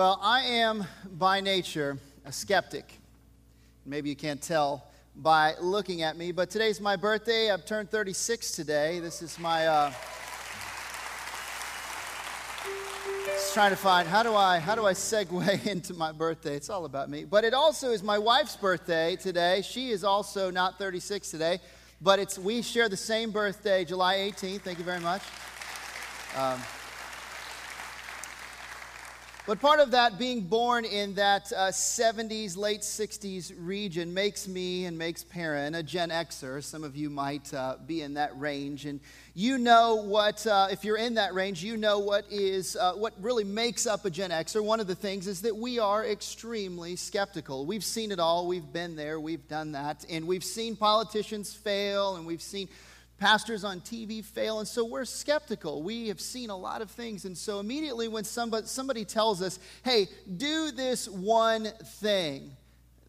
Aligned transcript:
Well, 0.00 0.18
I 0.22 0.44
am 0.44 0.86
by 1.18 1.42
nature 1.42 1.98
a 2.24 2.32
skeptic. 2.32 2.90
Maybe 3.84 4.08
you 4.08 4.16
can't 4.16 4.40
tell 4.40 4.86
by 5.14 5.52
looking 5.60 6.00
at 6.00 6.16
me, 6.16 6.32
but 6.32 6.48
today's 6.48 6.80
my 6.80 6.96
birthday. 6.96 7.50
I've 7.50 7.66
turned 7.66 7.90
36 7.90 8.52
today. 8.52 8.98
This 9.00 9.20
is 9.20 9.38
my. 9.38 9.66
Uh, 9.66 9.92
just 13.26 13.52
trying 13.52 13.72
to 13.72 13.76
find 13.76 14.08
how 14.08 14.22
do 14.22 14.34
I 14.34 14.58
how 14.58 14.74
do 14.74 14.86
I 14.86 14.94
segue 14.94 15.66
into 15.70 15.92
my 15.92 16.12
birthday? 16.12 16.56
It's 16.56 16.70
all 16.70 16.86
about 16.86 17.10
me. 17.10 17.26
But 17.26 17.44
it 17.44 17.52
also 17.52 17.90
is 17.90 18.02
my 18.02 18.16
wife's 18.16 18.56
birthday 18.56 19.16
today. 19.16 19.60
She 19.60 19.90
is 19.90 20.02
also 20.02 20.50
not 20.50 20.78
36 20.78 21.30
today, 21.30 21.58
but 22.00 22.18
it's 22.18 22.38
we 22.38 22.62
share 22.62 22.88
the 22.88 22.96
same 22.96 23.32
birthday, 23.32 23.84
July 23.84 24.14
18th. 24.16 24.62
Thank 24.62 24.78
you 24.78 24.84
very 24.84 25.00
much. 25.00 25.20
Um, 26.34 26.58
but 29.50 29.60
part 29.60 29.80
of 29.80 29.90
that, 29.90 30.16
being 30.16 30.42
born 30.42 30.84
in 30.84 31.14
that 31.14 31.52
uh, 31.56 31.72
70s, 31.72 32.56
late 32.56 32.82
60s 32.82 33.52
region, 33.58 34.14
makes 34.14 34.46
me 34.46 34.84
and 34.84 34.96
makes 34.96 35.24
Perrin 35.24 35.74
a 35.74 35.82
Gen 35.82 36.10
Xer. 36.10 36.62
Some 36.62 36.84
of 36.84 36.94
you 36.94 37.10
might 37.10 37.52
uh, 37.52 37.74
be 37.84 38.02
in 38.02 38.14
that 38.14 38.38
range. 38.38 38.86
And 38.86 39.00
you 39.34 39.58
know 39.58 39.96
what, 39.96 40.46
uh, 40.46 40.68
if 40.70 40.84
you're 40.84 40.98
in 40.98 41.14
that 41.14 41.34
range, 41.34 41.64
you 41.64 41.76
know 41.76 41.98
what 41.98 42.26
is, 42.30 42.76
uh, 42.76 42.92
what 42.92 43.12
really 43.20 43.42
makes 43.42 43.88
up 43.88 44.04
a 44.04 44.10
Gen 44.10 44.30
Xer. 44.30 44.62
One 44.62 44.78
of 44.78 44.86
the 44.86 44.94
things 44.94 45.26
is 45.26 45.42
that 45.42 45.56
we 45.56 45.80
are 45.80 46.06
extremely 46.06 46.94
skeptical. 46.94 47.66
We've 47.66 47.82
seen 47.82 48.12
it 48.12 48.20
all, 48.20 48.46
we've 48.46 48.72
been 48.72 48.94
there, 48.94 49.18
we've 49.18 49.48
done 49.48 49.72
that. 49.72 50.04
And 50.08 50.28
we've 50.28 50.44
seen 50.44 50.76
politicians 50.76 51.52
fail, 51.52 52.14
and 52.14 52.24
we've 52.24 52.40
seen 52.40 52.68
pastors 53.20 53.64
on 53.64 53.80
TV 53.80 54.24
fail, 54.24 54.58
and 54.58 54.66
so 54.66 54.84
we're 54.84 55.04
skeptical. 55.04 55.82
We 55.82 56.08
have 56.08 56.20
seen 56.20 56.48
a 56.50 56.56
lot 56.56 56.80
of 56.80 56.90
things, 56.90 57.26
and 57.26 57.36
so 57.36 57.60
immediately 57.60 58.08
when 58.08 58.24
somebody, 58.24 58.66
somebody 58.66 59.04
tells 59.04 59.42
us, 59.42 59.60
hey, 59.84 60.08
do 60.36 60.72
this 60.72 61.06
one 61.06 61.66
thing, 62.00 62.56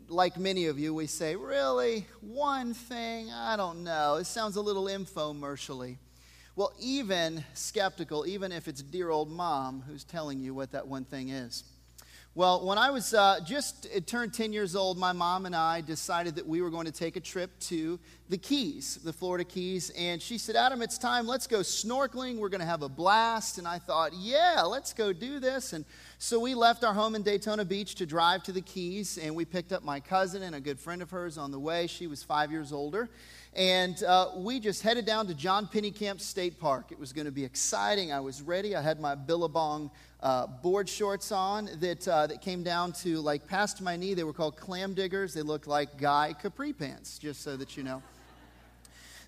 like 0.09 0.37
many 0.37 0.65
of 0.65 0.77
you, 0.77 0.93
we 0.93 1.07
say, 1.07 1.37
really? 1.37 2.05
One 2.19 2.73
thing? 2.73 3.31
I 3.31 3.55
don't 3.55 3.85
know. 3.85 4.15
It 4.15 4.25
sounds 4.25 4.57
a 4.57 4.61
little 4.61 4.85
infomercially. 4.85 5.97
Well, 6.57 6.73
even 6.79 7.45
skeptical, 7.53 8.27
even 8.27 8.51
if 8.51 8.67
it's 8.67 8.81
dear 8.81 9.09
old 9.09 9.31
mom 9.31 9.81
who's 9.87 10.03
telling 10.03 10.41
you 10.41 10.53
what 10.53 10.73
that 10.73 10.85
one 10.85 11.05
thing 11.05 11.29
is. 11.29 11.63
Well, 12.33 12.65
when 12.65 12.77
I 12.77 12.91
was 12.91 13.13
uh, 13.13 13.41
just 13.45 13.89
turned 14.07 14.33
10 14.33 14.53
years 14.53 14.73
old, 14.73 14.97
my 14.97 15.11
mom 15.11 15.45
and 15.45 15.53
I 15.53 15.81
decided 15.81 16.35
that 16.35 16.47
we 16.47 16.61
were 16.61 16.69
going 16.69 16.85
to 16.85 16.91
take 16.93 17.17
a 17.17 17.19
trip 17.19 17.51
to 17.63 17.99
the 18.29 18.37
Keys, 18.37 18.99
the 19.03 19.11
Florida 19.11 19.43
Keys. 19.43 19.89
And 19.97 20.21
she 20.21 20.37
said, 20.37 20.55
Adam, 20.55 20.81
it's 20.81 20.97
time. 20.97 21.27
Let's 21.27 21.45
go 21.45 21.59
snorkeling. 21.59 22.37
We're 22.37 22.47
going 22.47 22.61
to 22.61 22.65
have 22.65 22.83
a 22.83 22.87
blast. 22.87 23.57
And 23.57 23.67
I 23.67 23.79
thought, 23.79 24.13
yeah, 24.13 24.61
let's 24.61 24.93
go 24.93 25.11
do 25.11 25.41
this. 25.41 25.73
And 25.73 25.83
so 26.19 26.39
we 26.39 26.55
left 26.55 26.85
our 26.85 26.93
home 26.93 27.15
in 27.15 27.21
Daytona 27.21 27.65
Beach 27.65 27.95
to 27.95 28.05
drive 28.05 28.43
to 28.43 28.53
the 28.53 28.61
Keys. 28.61 29.17
And 29.17 29.35
we 29.35 29.43
picked 29.43 29.73
up 29.73 29.83
my 29.83 29.99
cousin 29.99 30.43
and 30.43 30.55
a 30.55 30.61
good 30.61 30.79
friend 30.79 31.01
of 31.01 31.11
hers 31.11 31.37
on 31.37 31.51
the 31.51 31.59
way. 31.59 31.85
She 31.85 32.07
was 32.07 32.23
five 32.23 32.49
years 32.49 32.71
older. 32.71 33.09
And 33.53 34.01
uh, 34.05 34.29
we 34.37 34.61
just 34.61 34.83
headed 34.83 35.05
down 35.05 35.27
to 35.27 35.33
John 35.33 35.67
Pennekamp 35.67 36.21
State 36.21 36.57
Park. 36.57 36.93
It 36.93 36.99
was 36.99 37.11
going 37.11 37.25
to 37.25 37.31
be 37.31 37.43
exciting. 37.43 38.13
I 38.13 38.21
was 38.21 38.41
ready. 38.41 38.73
I 38.73 38.81
had 38.81 39.01
my 39.01 39.15
Billabong 39.15 39.91
uh, 40.21 40.47
board 40.47 40.87
shorts 40.87 41.31
on 41.31 41.69
that, 41.79 42.07
uh, 42.07 42.27
that 42.27 42.41
came 42.41 42.63
down 42.63 42.91
to 42.93 43.19
like 43.19 43.47
past 43.47 43.81
my 43.81 43.95
knee. 43.95 44.13
They 44.13 44.23
were 44.23 44.33
called 44.33 44.55
clam 44.55 44.93
diggers. 44.93 45.33
They 45.33 45.41
looked 45.41 45.67
like 45.67 45.97
guy 45.97 46.33
capri 46.39 46.73
pants, 46.73 47.17
just 47.17 47.41
so 47.41 47.57
that 47.57 47.75
you 47.75 47.83
know. 47.83 48.01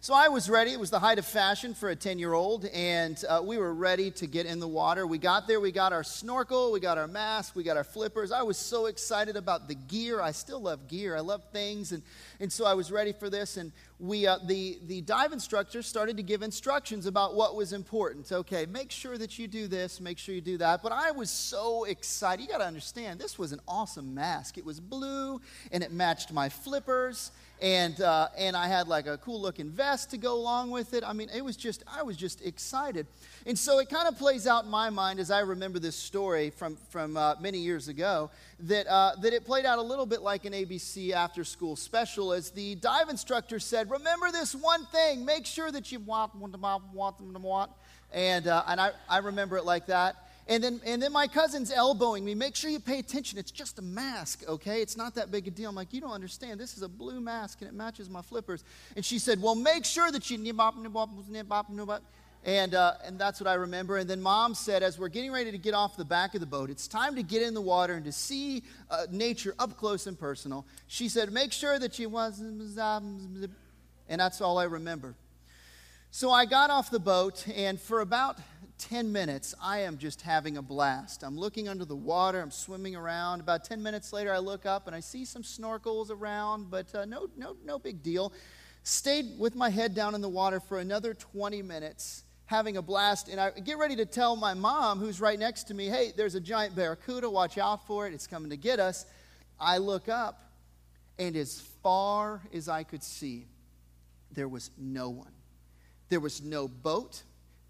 So 0.04 0.14
I 0.14 0.28
was 0.28 0.50
ready. 0.50 0.74
It 0.74 0.82
was 0.82 0.90
the 0.90 1.00
height 1.00 1.18
of 1.18 1.26
fashion 1.26 1.74
for 1.74 1.90
a 1.90 1.96
10 1.96 2.20
year 2.20 2.34
old, 2.34 2.66
and 2.66 3.24
uh, 3.30 3.40
we 3.42 3.58
were 3.58 3.74
ready 3.74 4.12
to 4.12 4.28
get 4.28 4.46
in 4.46 4.60
the 4.60 4.68
water. 4.68 5.08
We 5.08 5.18
got 5.18 5.48
there, 5.48 5.62
we 5.62 5.72
got 5.72 5.94
our 5.94 6.04
snorkel, 6.04 6.74
we 6.74 6.82
got 6.82 6.98
our 6.98 7.08
mask, 7.08 7.56
we 7.56 7.64
got 7.64 7.78
our 7.78 7.86
flippers. 7.86 8.30
I 8.30 8.42
was 8.42 8.58
so 8.58 8.88
excited 8.88 9.38
about 9.38 9.70
the 9.70 9.76
gear. 9.76 10.20
I 10.20 10.34
still 10.34 10.62
love 10.62 10.90
gear, 10.90 11.16
I 11.16 11.22
love 11.22 11.42
things, 11.54 11.94
and, 11.94 12.04
and 12.42 12.52
so 12.52 12.66
I 12.66 12.74
was 12.74 12.92
ready 12.92 13.14
for 13.14 13.30
this. 13.30 13.56
And 13.56 13.72
we, 13.98 14.28
uh, 14.28 14.40
the, 14.46 14.78
the 14.88 15.00
dive 15.00 15.32
instructor 15.32 15.82
started 15.82 16.18
to 16.18 16.24
give 16.24 16.42
instructions 16.42 17.06
about 17.06 17.36
what 17.36 17.56
was 17.56 17.72
important. 17.72 18.30
Okay, 18.30 18.66
make 18.66 18.92
sure 18.92 19.18
that 19.18 19.40
you 19.40 19.48
do 19.48 19.70
this, 19.70 20.02
make 20.02 20.18
sure 20.18 20.36
you 20.36 20.42
do 20.42 20.58
that. 20.58 20.84
But 20.84 20.92
I 20.92 21.12
was 21.12 21.30
so 21.30 21.86
excited. 21.86 22.44
You 22.44 22.50
got 22.50 22.58
to 22.58 22.68
understand, 22.68 23.22
this 23.22 23.40
was 23.40 23.54
an 23.54 23.62
awesome 23.70 24.14
mask. 24.14 24.58
It 24.58 24.66
was 24.66 24.82
blue, 24.82 25.40
and 25.72 25.82
it 25.82 25.94
matched 25.94 26.34
my 26.34 26.50
flippers 26.50 27.32
and 27.64 28.02
uh, 28.02 28.28
and 28.38 28.58
I 28.58 28.68
had 28.68 28.90
like 28.90 29.08
a 29.08 29.18
cool 29.18 29.42
looking 29.42 29.70
vest 29.70 30.12
to 30.12 30.18
go 30.18 30.36
along 30.36 30.72
with 30.72 30.94
it. 30.94 31.02
I 31.06 31.14
mean, 31.14 31.30
it 31.34 31.44
was 31.44 31.56
just 31.56 31.82
I 31.88 32.04
was 32.04 32.18
just 32.18 32.46
excited, 32.46 33.08
and 33.46 33.58
so 33.58 33.80
it 33.80 33.90
kind 33.90 34.06
of 34.06 34.18
plays 34.18 34.46
out 34.46 34.66
in 34.66 34.70
my 34.70 34.90
mind 34.90 35.22
as 35.22 35.32
I 35.32 35.40
remember 35.40 35.80
this 35.80 35.96
story 35.96 36.50
from 36.50 36.76
from 36.90 37.16
uh, 37.16 37.36
many 37.40 37.60
years 37.60 37.88
ago 37.88 38.30
that 38.60 38.86
uh, 38.88 39.16
that 39.22 39.32
it 39.32 39.46
played 39.46 39.66
out 39.66 39.80
a 39.80 39.82
little 39.82 40.06
bit 40.06 40.22
like 40.22 40.44
an 40.44 40.52
ABC 40.52 41.12
after 41.12 41.46
school 41.46 41.78
special 41.78 42.34
as 42.34 42.52
the 42.52 42.76
dive 42.76 43.08
instructor 43.08 43.60
said, 43.62 43.90
"Remember 43.90 44.30
this 44.30 44.54
one 44.54 44.86
thing. 44.88 45.24
Make 45.24 45.46
sure 45.46 45.72
that 45.72 45.90
you 45.90 46.00
want 46.00 46.36
want 46.36 46.60
want 46.60 46.84
want 46.94 47.22
want." 47.22 47.72
And 48.12 48.46
uh, 48.46 48.64
and 48.68 48.82
I 48.82 48.92
I 49.08 49.20
remember 49.20 49.56
it 49.56 49.64
like 49.64 49.86
that. 49.86 50.18
And 50.48 50.62
then, 50.62 50.82
and 50.86 51.02
then 51.02 51.14
my 51.14 51.28
cousin's 51.28 51.72
elbowing 51.72 52.26
me. 52.26 52.36
Make 52.36 52.56
sure 52.56 52.70
you 52.70 52.82
pay 52.82 53.00
attention. 53.00 53.40
It's 53.40 53.52
just 53.52 53.80
a 53.80 53.82
mask, 53.82 54.44
okay? 54.48 54.82
It's 54.82 54.98
not 54.98 55.16
that 55.16 55.32
big 55.32 55.48
a 55.48 55.52
deal. 55.52 55.70
I'm 55.70 55.76
like, 55.76 55.94
you 55.94 56.02
don't 56.02 56.12
understand. 56.12 56.60
This 56.60 56.76
is 56.76 56.84
a 56.84 56.90
blue 56.90 57.22
mask 57.22 57.62
and 57.62 57.70
it 57.70 57.74
matches 57.74 58.10
my 58.10 58.22
flippers. 58.22 58.66
And 58.98 59.06
she 59.06 59.20
said, 59.20 59.42
well, 59.42 59.56
make 59.56 59.86
sure 59.86 60.12
that 60.12 60.30
you. 60.30 60.38
And, 62.46 62.76
uh, 62.76 62.94
and 63.06 63.18
that's 63.18 63.40
what 63.40 63.48
I 63.48 63.54
remember. 63.54 63.98
And 63.98 64.10
then 64.10 64.22
mom 64.22 64.54
said, 64.54 64.84
as 64.84 65.00
we're 65.00 65.08
getting 65.08 65.32
ready 65.32 65.50
to 65.52 65.58
get 65.58 65.74
off 65.74 65.96
the 65.96 66.04
back 66.04 66.34
of 66.34 66.42
the 66.42 66.46
boat, 66.46 66.70
it's 66.70 66.90
time 66.90 67.16
to 67.16 67.24
get 67.24 67.42
in 67.42 67.54
the 67.54 67.62
water 67.62 67.94
and 67.94 68.04
to 68.04 68.12
see 68.12 68.64
uh, 68.92 69.06
nature 69.10 69.56
up 69.60 69.78
close 69.78 70.08
and 70.08 70.20
personal. 70.20 70.66
She 70.88 71.08
said, 71.08 71.32
make 71.32 71.54
sure 71.54 71.80
that 71.80 72.00
you 72.00 72.10
was, 72.10 72.42
and 72.42 73.50
that's 74.10 74.42
all 74.42 74.58
I 74.58 74.66
remember. 74.66 75.16
So 76.12 76.32
I 76.32 76.46
got 76.46 76.70
off 76.70 76.92
the 76.92 77.00
boat, 77.00 77.48
and 77.48 77.80
for 77.80 78.02
about 78.02 78.38
10 78.90 79.14
minutes, 79.14 79.56
I 79.62 79.80
am 79.80 79.98
just 79.98 80.22
having 80.22 80.58
a 80.58 80.62
blast. 80.62 81.24
I'm 81.24 81.38
looking 81.38 81.70
under 81.70 81.86
the 81.86 81.96
water, 81.96 82.42
I'm 82.42 82.52
swimming 82.52 82.98
around. 82.98 83.40
About 83.40 83.64
10 83.64 83.82
minutes 83.82 84.12
later, 84.12 84.34
I 84.34 84.40
look 84.40 84.66
up 84.66 84.88
and 84.88 84.96
I 84.96 85.00
see 85.00 85.24
some 85.24 85.42
snorkels 85.42 86.10
around, 86.12 86.70
but 86.70 86.94
uh, 86.94 87.06
no, 87.06 87.30
no, 87.38 87.56
no 87.64 87.80
big 87.80 88.04
deal. 88.04 88.34
Stayed 88.84 89.40
with 89.40 89.56
my 89.56 89.70
head 89.70 89.96
down 89.96 90.16
in 90.16 90.22
the 90.22 90.28
water 90.28 90.60
for 90.60 90.80
another 90.80 91.14
20 91.14 91.62
minutes, 91.62 92.24
having 92.46 92.76
a 92.76 92.82
blast. 92.82 93.30
And 93.30 93.40
I 93.40 93.52
get 93.52 93.78
ready 93.78 93.96
to 93.96 94.06
tell 94.06 94.36
my 94.36 94.54
mom, 94.54 95.00
who's 95.00 95.22
right 95.22 95.40
next 95.40 95.64
to 95.66 95.74
me, 95.74 95.88
hey, 95.88 96.12
there's 96.18 96.36
a 96.36 96.42
giant 96.42 96.76
barracuda, 96.76 97.30
watch 97.30 97.58
out 97.58 97.88
for 97.88 98.06
it, 98.06 98.14
it's 98.14 98.28
coming 98.28 98.50
to 98.50 98.58
get 98.58 98.82
us. 98.82 99.06
I 99.62 99.78
look 99.78 100.10
up, 100.10 100.52
and 101.18 101.38
as 101.38 101.62
far 101.82 102.42
as 102.54 102.68
I 102.68 102.84
could 102.84 103.04
see, 103.04 103.48
there 104.34 104.50
was 104.50 104.72
no 104.78 105.10
one. 105.10 105.32
There 106.10 106.20
was 106.20 106.44
no 106.44 106.68
boat. 106.68 107.24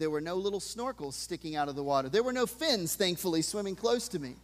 There 0.04 0.10
were 0.10 0.20
no 0.20 0.36
little 0.36 0.60
snorkels 0.60 1.14
sticking 1.14 1.56
out 1.56 1.70
of 1.70 1.78
the 1.78 1.82
water. 1.82 2.10
There 2.10 2.24
were 2.24 2.34
no 2.34 2.46
fins, 2.46 2.94
thankfully, 2.94 3.42
swimming 3.42 3.78
close 3.78 4.10
to 4.10 4.20
me. 4.20 4.36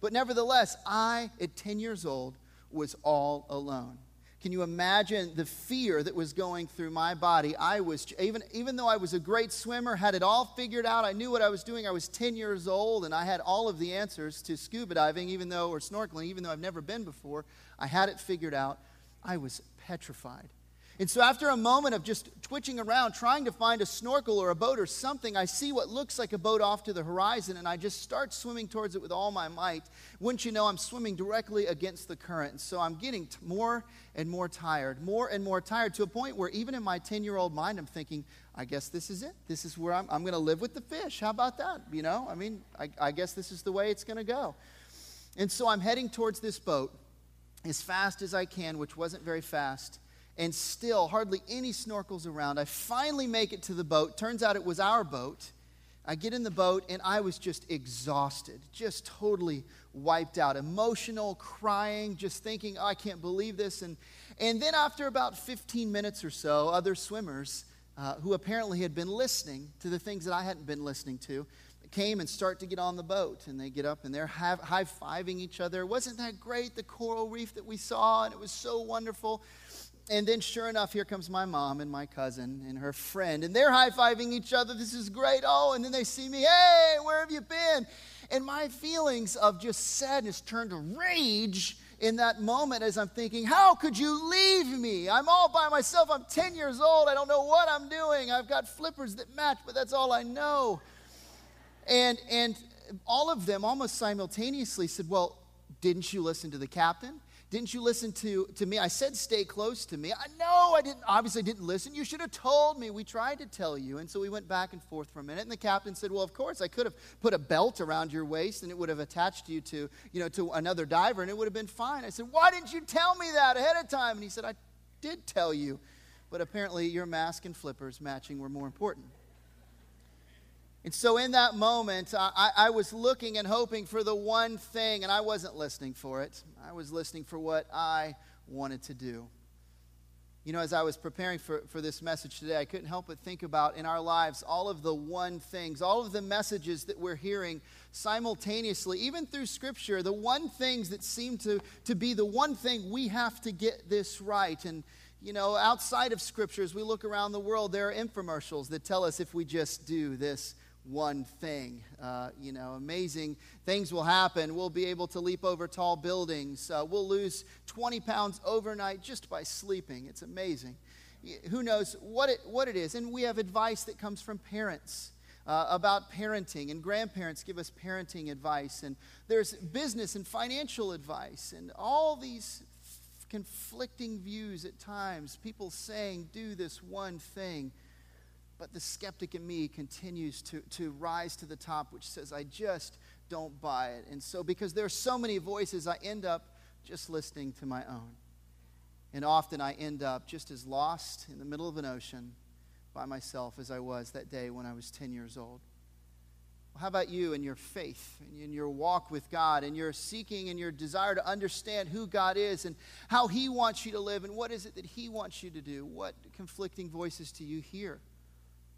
But 0.00 0.12
nevertheless, 0.12 0.76
I, 0.86 1.32
at 1.40 1.56
10 1.56 1.80
years 1.80 2.06
old, 2.06 2.36
was 2.70 2.94
all 3.02 3.44
alone. 3.50 3.98
Can 4.40 4.52
you 4.52 4.62
imagine 4.62 5.32
the 5.34 5.46
fear 5.46 6.00
that 6.00 6.14
was 6.14 6.32
going 6.32 6.68
through 6.68 6.90
my 6.90 7.16
body? 7.16 7.56
I 7.56 7.80
was, 7.80 8.06
even, 8.20 8.44
even 8.52 8.76
though 8.76 8.86
I 8.86 8.98
was 8.98 9.12
a 9.12 9.18
great 9.18 9.50
swimmer, 9.50 9.96
had 9.96 10.14
it 10.14 10.22
all 10.22 10.44
figured 10.44 10.86
out, 10.86 11.04
I 11.04 11.10
knew 11.10 11.32
what 11.32 11.42
I 11.42 11.48
was 11.48 11.64
doing. 11.64 11.88
I 11.88 11.90
was 11.90 12.06
10 12.06 12.36
years 12.36 12.68
old 12.68 13.04
and 13.04 13.12
I 13.12 13.24
had 13.24 13.40
all 13.40 13.68
of 13.68 13.80
the 13.80 13.92
answers 13.94 14.42
to 14.42 14.56
scuba 14.56 14.94
diving, 14.94 15.28
even 15.28 15.48
though, 15.48 15.70
or 15.70 15.80
snorkeling, 15.80 16.26
even 16.26 16.44
though 16.44 16.52
I've 16.52 16.60
never 16.60 16.80
been 16.80 17.02
before. 17.02 17.44
I 17.80 17.88
had 17.88 18.08
it 18.10 18.20
figured 18.20 18.54
out. 18.54 18.78
I 19.24 19.38
was 19.38 19.60
petrified. 19.76 20.50
And 21.00 21.08
so, 21.08 21.22
after 21.22 21.48
a 21.48 21.56
moment 21.56 21.94
of 21.94 22.04
just 22.04 22.28
twitching 22.42 22.78
around, 22.78 23.12
trying 23.14 23.46
to 23.46 23.52
find 23.52 23.80
a 23.80 23.86
snorkel 23.86 24.38
or 24.38 24.50
a 24.50 24.54
boat 24.54 24.78
or 24.78 24.84
something, 24.84 25.34
I 25.34 25.46
see 25.46 25.72
what 25.72 25.88
looks 25.88 26.18
like 26.18 26.34
a 26.34 26.38
boat 26.38 26.60
off 26.60 26.84
to 26.84 26.92
the 26.92 27.02
horizon, 27.02 27.56
and 27.56 27.66
I 27.66 27.78
just 27.78 28.02
start 28.02 28.34
swimming 28.34 28.68
towards 28.68 28.94
it 28.94 29.00
with 29.00 29.10
all 29.10 29.30
my 29.30 29.48
might. 29.48 29.84
Wouldn't 30.20 30.44
you 30.44 30.52
know, 30.52 30.66
I'm 30.66 30.76
swimming 30.76 31.16
directly 31.16 31.64
against 31.64 32.06
the 32.06 32.16
current. 32.16 32.50
And 32.50 32.60
so, 32.60 32.78
I'm 32.78 32.96
getting 32.96 33.24
t- 33.24 33.38
more 33.42 33.82
and 34.14 34.28
more 34.28 34.46
tired, 34.46 35.02
more 35.02 35.28
and 35.28 35.42
more 35.42 35.62
tired, 35.62 35.94
to 35.94 36.02
a 36.02 36.06
point 36.06 36.36
where 36.36 36.50
even 36.50 36.74
in 36.74 36.82
my 36.82 36.98
10 36.98 37.24
year 37.24 37.38
old 37.38 37.54
mind, 37.54 37.78
I'm 37.78 37.86
thinking, 37.86 38.22
I 38.54 38.66
guess 38.66 38.88
this 38.88 39.08
is 39.08 39.22
it. 39.22 39.32
This 39.48 39.64
is 39.64 39.78
where 39.78 39.94
I'm, 39.94 40.04
I'm 40.10 40.20
going 40.20 40.34
to 40.34 40.38
live 40.38 40.60
with 40.60 40.74
the 40.74 40.82
fish. 40.82 41.20
How 41.20 41.30
about 41.30 41.56
that? 41.56 41.80
You 41.90 42.02
know, 42.02 42.28
I 42.30 42.34
mean, 42.34 42.60
I, 42.78 42.90
I 43.00 43.12
guess 43.12 43.32
this 43.32 43.52
is 43.52 43.62
the 43.62 43.72
way 43.72 43.90
it's 43.90 44.04
going 44.04 44.18
to 44.18 44.24
go. 44.24 44.54
And 45.38 45.50
so, 45.50 45.66
I'm 45.66 45.80
heading 45.80 46.10
towards 46.10 46.40
this 46.40 46.58
boat 46.58 46.94
as 47.64 47.80
fast 47.80 48.20
as 48.20 48.34
I 48.34 48.44
can, 48.44 48.76
which 48.76 48.98
wasn't 48.98 49.22
very 49.22 49.40
fast 49.40 49.98
and 50.40 50.54
still 50.54 51.06
hardly 51.06 51.42
any 51.50 51.70
snorkels 51.70 52.26
around. 52.26 52.58
I 52.58 52.64
finally 52.64 53.26
make 53.26 53.52
it 53.52 53.62
to 53.64 53.74
the 53.74 53.84
boat. 53.84 54.16
Turns 54.16 54.42
out 54.42 54.56
it 54.56 54.64
was 54.64 54.80
our 54.80 55.04
boat. 55.04 55.52
I 56.06 56.14
get 56.14 56.32
in 56.32 56.42
the 56.42 56.50
boat 56.50 56.82
and 56.88 57.02
I 57.04 57.20
was 57.20 57.36
just 57.36 57.70
exhausted, 57.70 58.58
just 58.72 59.04
totally 59.04 59.64
wiped 59.92 60.38
out, 60.38 60.56
emotional, 60.56 61.34
crying, 61.34 62.16
just 62.16 62.42
thinking, 62.42 62.78
oh, 62.78 62.86
I 62.86 62.94
can't 62.94 63.20
believe 63.20 63.58
this. 63.58 63.82
And, 63.82 63.98
and 64.38 64.62
then 64.62 64.74
after 64.74 65.08
about 65.08 65.38
15 65.38 65.92
minutes 65.92 66.24
or 66.24 66.30
so, 66.30 66.70
other 66.70 66.94
swimmers 66.94 67.66
uh, 67.98 68.14
who 68.14 68.32
apparently 68.32 68.80
had 68.80 68.94
been 68.94 69.08
listening 69.08 69.68
to 69.80 69.90
the 69.90 69.98
things 69.98 70.24
that 70.24 70.32
I 70.32 70.42
hadn't 70.42 70.64
been 70.64 70.82
listening 70.82 71.18
to 71.18 71.46
came 71.90 72.20
and 72.20 72.28
start 72.28 72.60
to 72.60 72.66
get 72.66 72.78
on 72.78 72.96
the 72.96 73.02
boat. 73.02 73.46
And 73.46 73.60
they 73.60 73.68
get 73.68 73.84
up 73.84 74.04
and 74.04 74.14
they're 74.14 74.26
high 74.26 74.84
fiving 74.84 75.38
each 75.38 75.60
other. 75.60 75.84
Wasn't 75.84 76.16
that 76.16 76.40
great, 76.40 76.76
the 76.76 76.82
coral 76.82 77.28
reef 77.28 77.54
that 77.54 77.66
we 77.66 77.76
saw? 77.76 78.24
And 78.24 78.32
it 78.32 78.40
was 78.40 78.52
so 78.52 78.80
wonderful. 78.80 79.42
And 80.08 80.26
then, 80.26 80.40
sure 80.40 80.68
enough, 80.68 80.92
here 80.92 81.04
comes 81.04 81.30
my 81.30 81.44
mom 81.44 81.80
and 81.80 81.90
my 81.90 82.06
cousin 82.06 82.64
and 82.68 82.78
her 82.78 82.92
friend. 82.92 83.44
And 83.44 83.54
they're 83.54 83.70
high 83.70 83.90
fiving 83.90 84.32
each 84.32 84.52
other. 84.52 84.74
This 84.74 84.92
is 84.92 85.08
great. 85.08 85.42
Oh, 85.46 85.74
and 85.74 85.84
then 85.84 85.92
they 85.92 86.04
see 86.04 86.28
me. 86.28 86.40
Hey, 86.40 86.96
where 87.04 87.20
have 87.20 87.30
you 87.30 87.40
been? 87.40 87.86
And 88.30 88.44
my 88.44 88.68
feelings 88.68 89.36
of 89.36 89.60
just 89.60 89.96
sadness 89.98 90.40
turned 90.40 90.70
to 90.70 90.76
rage 90.76 91.76
in 92.00 92.16
that 92.16 92.40
moment 92.40 92.82
as 92.82 92.96
I'm 92.96 93.08
thinking, 93.08 93.44
How 93.44 93.74
could 93.74 93.96
you 93.96 94.28
leave 94.28 94.66
me? 94.66 95.08
I'm 95.08 95.28
all 95.28 95.48
by 95.48 95.68
myself. 95.68 96.10
I'm 96.10 96.24
10 96.28 96.54
years 96.54 96.80
old. 96.80 97.08
I 97.08 97.14
don't 97.14 97.28
know 97.28 97.44
what 97.44 97.68
I'm 97.68 97.88
doing. 97.88 98.30
I've 98.30 98.48
got 98.48 98.66
flippers 98.66 99.16
that 99.16 99.34
match, 99.36 99.58
but 99.66 99.74
that's 99.74 99.92
all 99.92 100.12
I 100.12 100.22
know. 100.22 100.80
And, 101.86 102.18
and 102.30 102.56
all 103.06 103.30
of 103.30 103.46
them 103.46 103.64
almost 103.64 103.96
simultaneously 103.96 104.86
said, 104.86 105.08
Well, 105.08 105.36
didn't 105.80 106.12
you 106.12 106.22
listen 106.22 106.50
to 106.50 106.58
the 106.58 106.66
captain? 106.66 107.20
Didn't 107.50 107.74
you 107.74 107.82
listen 107.82 108.12
to, 108.12 108.46
to 108.54 108.66
me? 108.66 108.78
I 108.78 108.86
said, 108.86 109.16
stay 109.16 109.44
close 109.44 109.84
to 109.86 109.96
me. 109.96 110.12
I 110.12 110.26
know 110.38 110.74
I 110.76 110.82
didn't, 110.82 111.02
obviously 111.06 111.42
didn't 111.42 111.66
listen. 111.66 111.96
You 111.96 112.04
should 112.04 112.20
have 112.20 112.30
told 112.30 112.78
me. 112.78 112.90
We 112.90 113.02
tried 113.02 113.38
to 113.40 113.46
tell 113.46 113.76
you. 113.76 113.98
And 113.98 114.08
so 114.08 114.20
we 114.20 114.28
went 114.28 114.46
back 114.46 114.72
and 114.72 114.80
forth 114.84 115.10
for 115.10 115.18
a 115.18 115.24
minute. 115.24 115.42
And 115.42 115.50
the 115.50 115.56
captain 115.56 115.96
said, 115.96 116.12
well, 116.12 116.22
of 116.22 116.32
course, 116.32 116.60
I 116.60 116.68
could 116.68 116.86
have 116.86 116.94
put 117.20 117.34
a 117.34 117.38
belt 117.38 117.80
around 117.80 118.12
your 118.12 118.24
waist 118.24 118.62
and 118.62 118.70
it 118.70 118.78
would 118.78 118.88
have 118.88 119.00
attached 119.00 119.48
you 119.48 119.60
to, 119.62 119.90
you 120.12 120.20
know, 120.20 120.28
to 120.28 120.52
another 120.52 120.86
diver 120.86 121.22
and 121.22 121.30
it 121.30 121.36
would 121.36 121.46
have 121.46 121.52
been 121.52 121.66
fine. 121.66 122.04
I 122.04 122.10
said, 122.10 122.28
why 122.30 122.52
didn't 122.52 122.72
you 122.72 122.82
tell 122.82 123.16
me 123.16 123.26
that 123.34 123.56
ahead 123.56 123.74
of 123.82 123.88
time? 123.88 124.16
And 124.18 124.22
he 124.22 124.30
said, 124.30 124.44
I 124.44 124.54
did 125.00 125.26
tell 125.26 125.52
you. 125.52 125.80
But 126.30 126.40
apparently 126.40 126.86
your 126.86 127.06
mask 127.06 127.46
and 127.46 127.56
flippers 127.56 128.00
matching 128.00 128.38
were 128.38 128.48
more 128.48 128.66
important. 128.66 129.06
And 130.82 130.94
so, 130.94 131.18
in 131.18 131.32
that 131.32 131.54
moment, 131.54 132.14
I, 132.16 132.50
I, 132.56 132.70
was 132.70 132.94
looking 132.94 133.36
and 133.36 133.46
hoping 133.46 133.84
for 133.84 134.02
the 134.02 134.14
one 134.14 134.56
thing, 134.56 135.02
and 135.02 135.12
I 135.12 135.20
wasn't 135.20 135.54
listening 135.54 135.92
for 135.92 136.22
it. 136.22 136.42
I 136.66 136.72
was 136.72 136.90
listening 136.90 137.24
for 137.24 137.38
what 137.38 137.66
I 137.72 138.14
wanted 138.48 138.82
to 138.84 138.94
do. 138.94 139.28
You 140.42 140.54
know, 140.54 140.60
as 140.60 140.72
I 140.72 140.80
was 140.80 140.96
preparing 140.96 141.38
for, 141.38 141.64
for 141.68 141.82
this 141.82 142.00
message 142.00 142.38
today, 142.38 142.56
I 142.56 142.64
couldn't 142.64 142.86
help 142.86 143.08
but 143.08 143.18
think 143.18 143.42
about 143.42 143.76
in 143.76 143.84
our 143.84 144.00
lives 144.00 144.42
all 144.42 144.70
of 144.70 144.80
the 144.80 144.94
one 144.94 145.38
things, 145.38 145.82
all 145.82 146.00
of 146.00 146.12
the 146.12 146.22
messages 146.22 146.84
that 146.84 146.98
we're 146.98 147.14
hearing 147.14 147.60
simultaneously, 147.92 148.98
even 149.00 149.26
through 149.26 149.46
Scripture, 149.46 150.02
the 150.02 150.14
one 150.14 150.48
things 150.48 150.88
that 150.90 151.04
seem 151.04 151.36
to, 151.38 151.60
to 151.84 151.94
be 151.94 152.14
the 152.14 152.24
one 152.24 152.54
thing 152.54 152.88
we 152.90 153.08
have 153.08 153.38
to 153.42 153.52
get 153.52 153.90
this 153.90 154.22
right. 154.22 154.64
And, 154.64 154.82
you 155.20 155.34
know, 155.34 155.56
outside 155.56 156.14
of 156.14 156.22
Scripture, 156.22 156.62
as 156.62 156.74
we 156.74 156.82
look 156.82 157.04
around 157.04 157.32
the 157.32 157.40
world, 157.40 157.70
there 157.70 157.90
are 157.90 157.94
infomercials 157.94 158.70
that 158.70 158.82
tell 158.82 159.04
us 159.04 159.20
if 159.20 159.34
we 159.34 159.44
just 159.44 159.86
do 159.86 160.16
this 160.16 160.54
one 160.84 161.24
thing. 161.40 161.82
Uh, 162.02 162.30
you 162.40 162.52
know, 162.52 162.72
amazing 162.72 163.36
things 163.66 163.92
will 163.92 164.02
happen. 164.02 164.54
We'll 164.54 164.70
be 164.70 164.86
able 164.86 165.06
to 165.08 165.20
leap 165.20 165.44
over 165.44 165.68
tall 165.68 165.96
buildings. 165.96 166.70
Uh, 166.70 166.84
we'll 166.88 167.08
lose 167.08 167.44
20 167.66 168.00
pounds 168.00 168.40
overnight 168.44 169.02
just 169.02 169.28
by 169.28 169.42
sleeping. 169.42 170.06
It's 170.06 170.22
amazing. 170.22 170.76
Who 171.50 171.62
knows 171.62 171.96
what 172.00 172.30
it, 172.30 172.40
what 172.46 172.68
it 172.68 172.76
is? 172.76 172.94
And 172.94 173.12
we 173.12 173.22
have 173.22 173.38
advice 173.38 173.84
that 173.84 173.98
comes 173.98 174.20
from 174.20 174.38
parents. 174.38 175.12
Uh, 175.46 175.66
about 175.70 176.12
parenting, 176.12 176.70
and 176.70 176.82
grandparents 176.82 177.42
give 177.42 177.58
us 177.58 177.72
parenting 177.82 178.30
advice, 178.30 178.82
and 178.84 178.94
there's 179.26 179.54
business 179.54 180.14
and 180.14 180.24
financial 180.24 180.92
advice, 180.92 181.54
and 181.56 181.72
all 181.76 182.14
these 182.14 182.62
f- 182.84 183.26
conflicting 183.30 184.20
views 184.20 184.66
at 184.66 184.78
times. 184.78 185.38
People 185.42 185.70
saying, 185.70 186.28
do 186.32 186.54
this 186.54 186.82
one 186.82 187.18
thing. 187.18 187.72
But 188.60 188.74
the 188.74 188.80
skeptic 188.80 189.34
in 189.34 189.46
me 189.46 189.68
continues 189.68 190.42
to, 190.42 190.60
to 190.72 190.90
rise 191.00 191.34
to 191.36 191.46
the 191.46 191.56
top, 191.56 191.94
which 191.94 192.06
says, 192.06 192.30
I 192.30 192.42
just 192.42 192.98
don't 193.30 193.58
buy 193.58 193.92
it. 193.92 194.04
And 194.10 194.22
so, 194.22 194.42
because 194.42 194.74
there 194.74 194.84
are 194.84 194.90
so 194.90 195.16
many 195.16 195.38
voices, 195.38 195.88
I 195.88 195.96
end 196.02 196.26
up 196.26 196.58
just 196.84 197.08
listening 197.08 197.52
to 197.54 197.66
my 197.66 197.82
own. 197.88 198.10
And 199.14 199.24
often 199.24 199.62
I 199.62 199.72
end 199.72 200.02
up 200.02 200.26
just 200.26 200.50
as 200.50 200.66
lost 200.66 201.26
in 201.30 201.38
the 201.38 201.44
middle 201.46 201.68
of 201.70 201.78
an 201.78 201.86
ocean 201.86 202.32
by 202.92 203.06
myself 203.06 203.54
as 203.58 203.70
I 203.70 203.78
was 203.78 204.10
that 204.10 204.30
day 204.30 204.50
when 204.50 204.66
I 204.66 204.74
was 204.74 204.90
10 204.90 205.10
years 205.10 205.38
old. 205.38 205.60
Well, 206.74 206.82
how 206.82 206.88
about 206.88 207.08
you 207.08 207.32
and 207.32 207.42
your 207.42 207.54
faith 207.54 208.18
and 208.20 208.42
in 208.42 208.52
your 208.52 208.68
walk 208.68 209.10
with 209.10 209.30
God 209.30 209.64
and 209.64 209.74
your 209.74 209.94
seeking 209.94 210.50
and 210.50 210.58
your 210.58 210.70
desire 210.70 211.14
to 211.14 211.26
understand 211.26 211.88
who 211.88 212.06
God 212.06 212.36
is 212.36 212.66
and 212.66 212.76
how 213.08 213.26
He 213.26 213.48
wants 213.48 213.86
you 213.86 213.92
to 213.92 214.00
live 214.00 214.24
and 214.24 214.36
what 214.36 214.50
is 214.52 214.66
it 214.66 214.74
that 214.74 214.84
He 214.84 215.08
wants 215.08 215.42
you 215.42 215.48
to 215.48 215.62
do? 215.62 215.86
What 215.86 216.14
conflicting 216.36 216.90
voices 216.90 217.32
do 217.32 217.42
you 217.42 217.62
hear? 217.62 218.00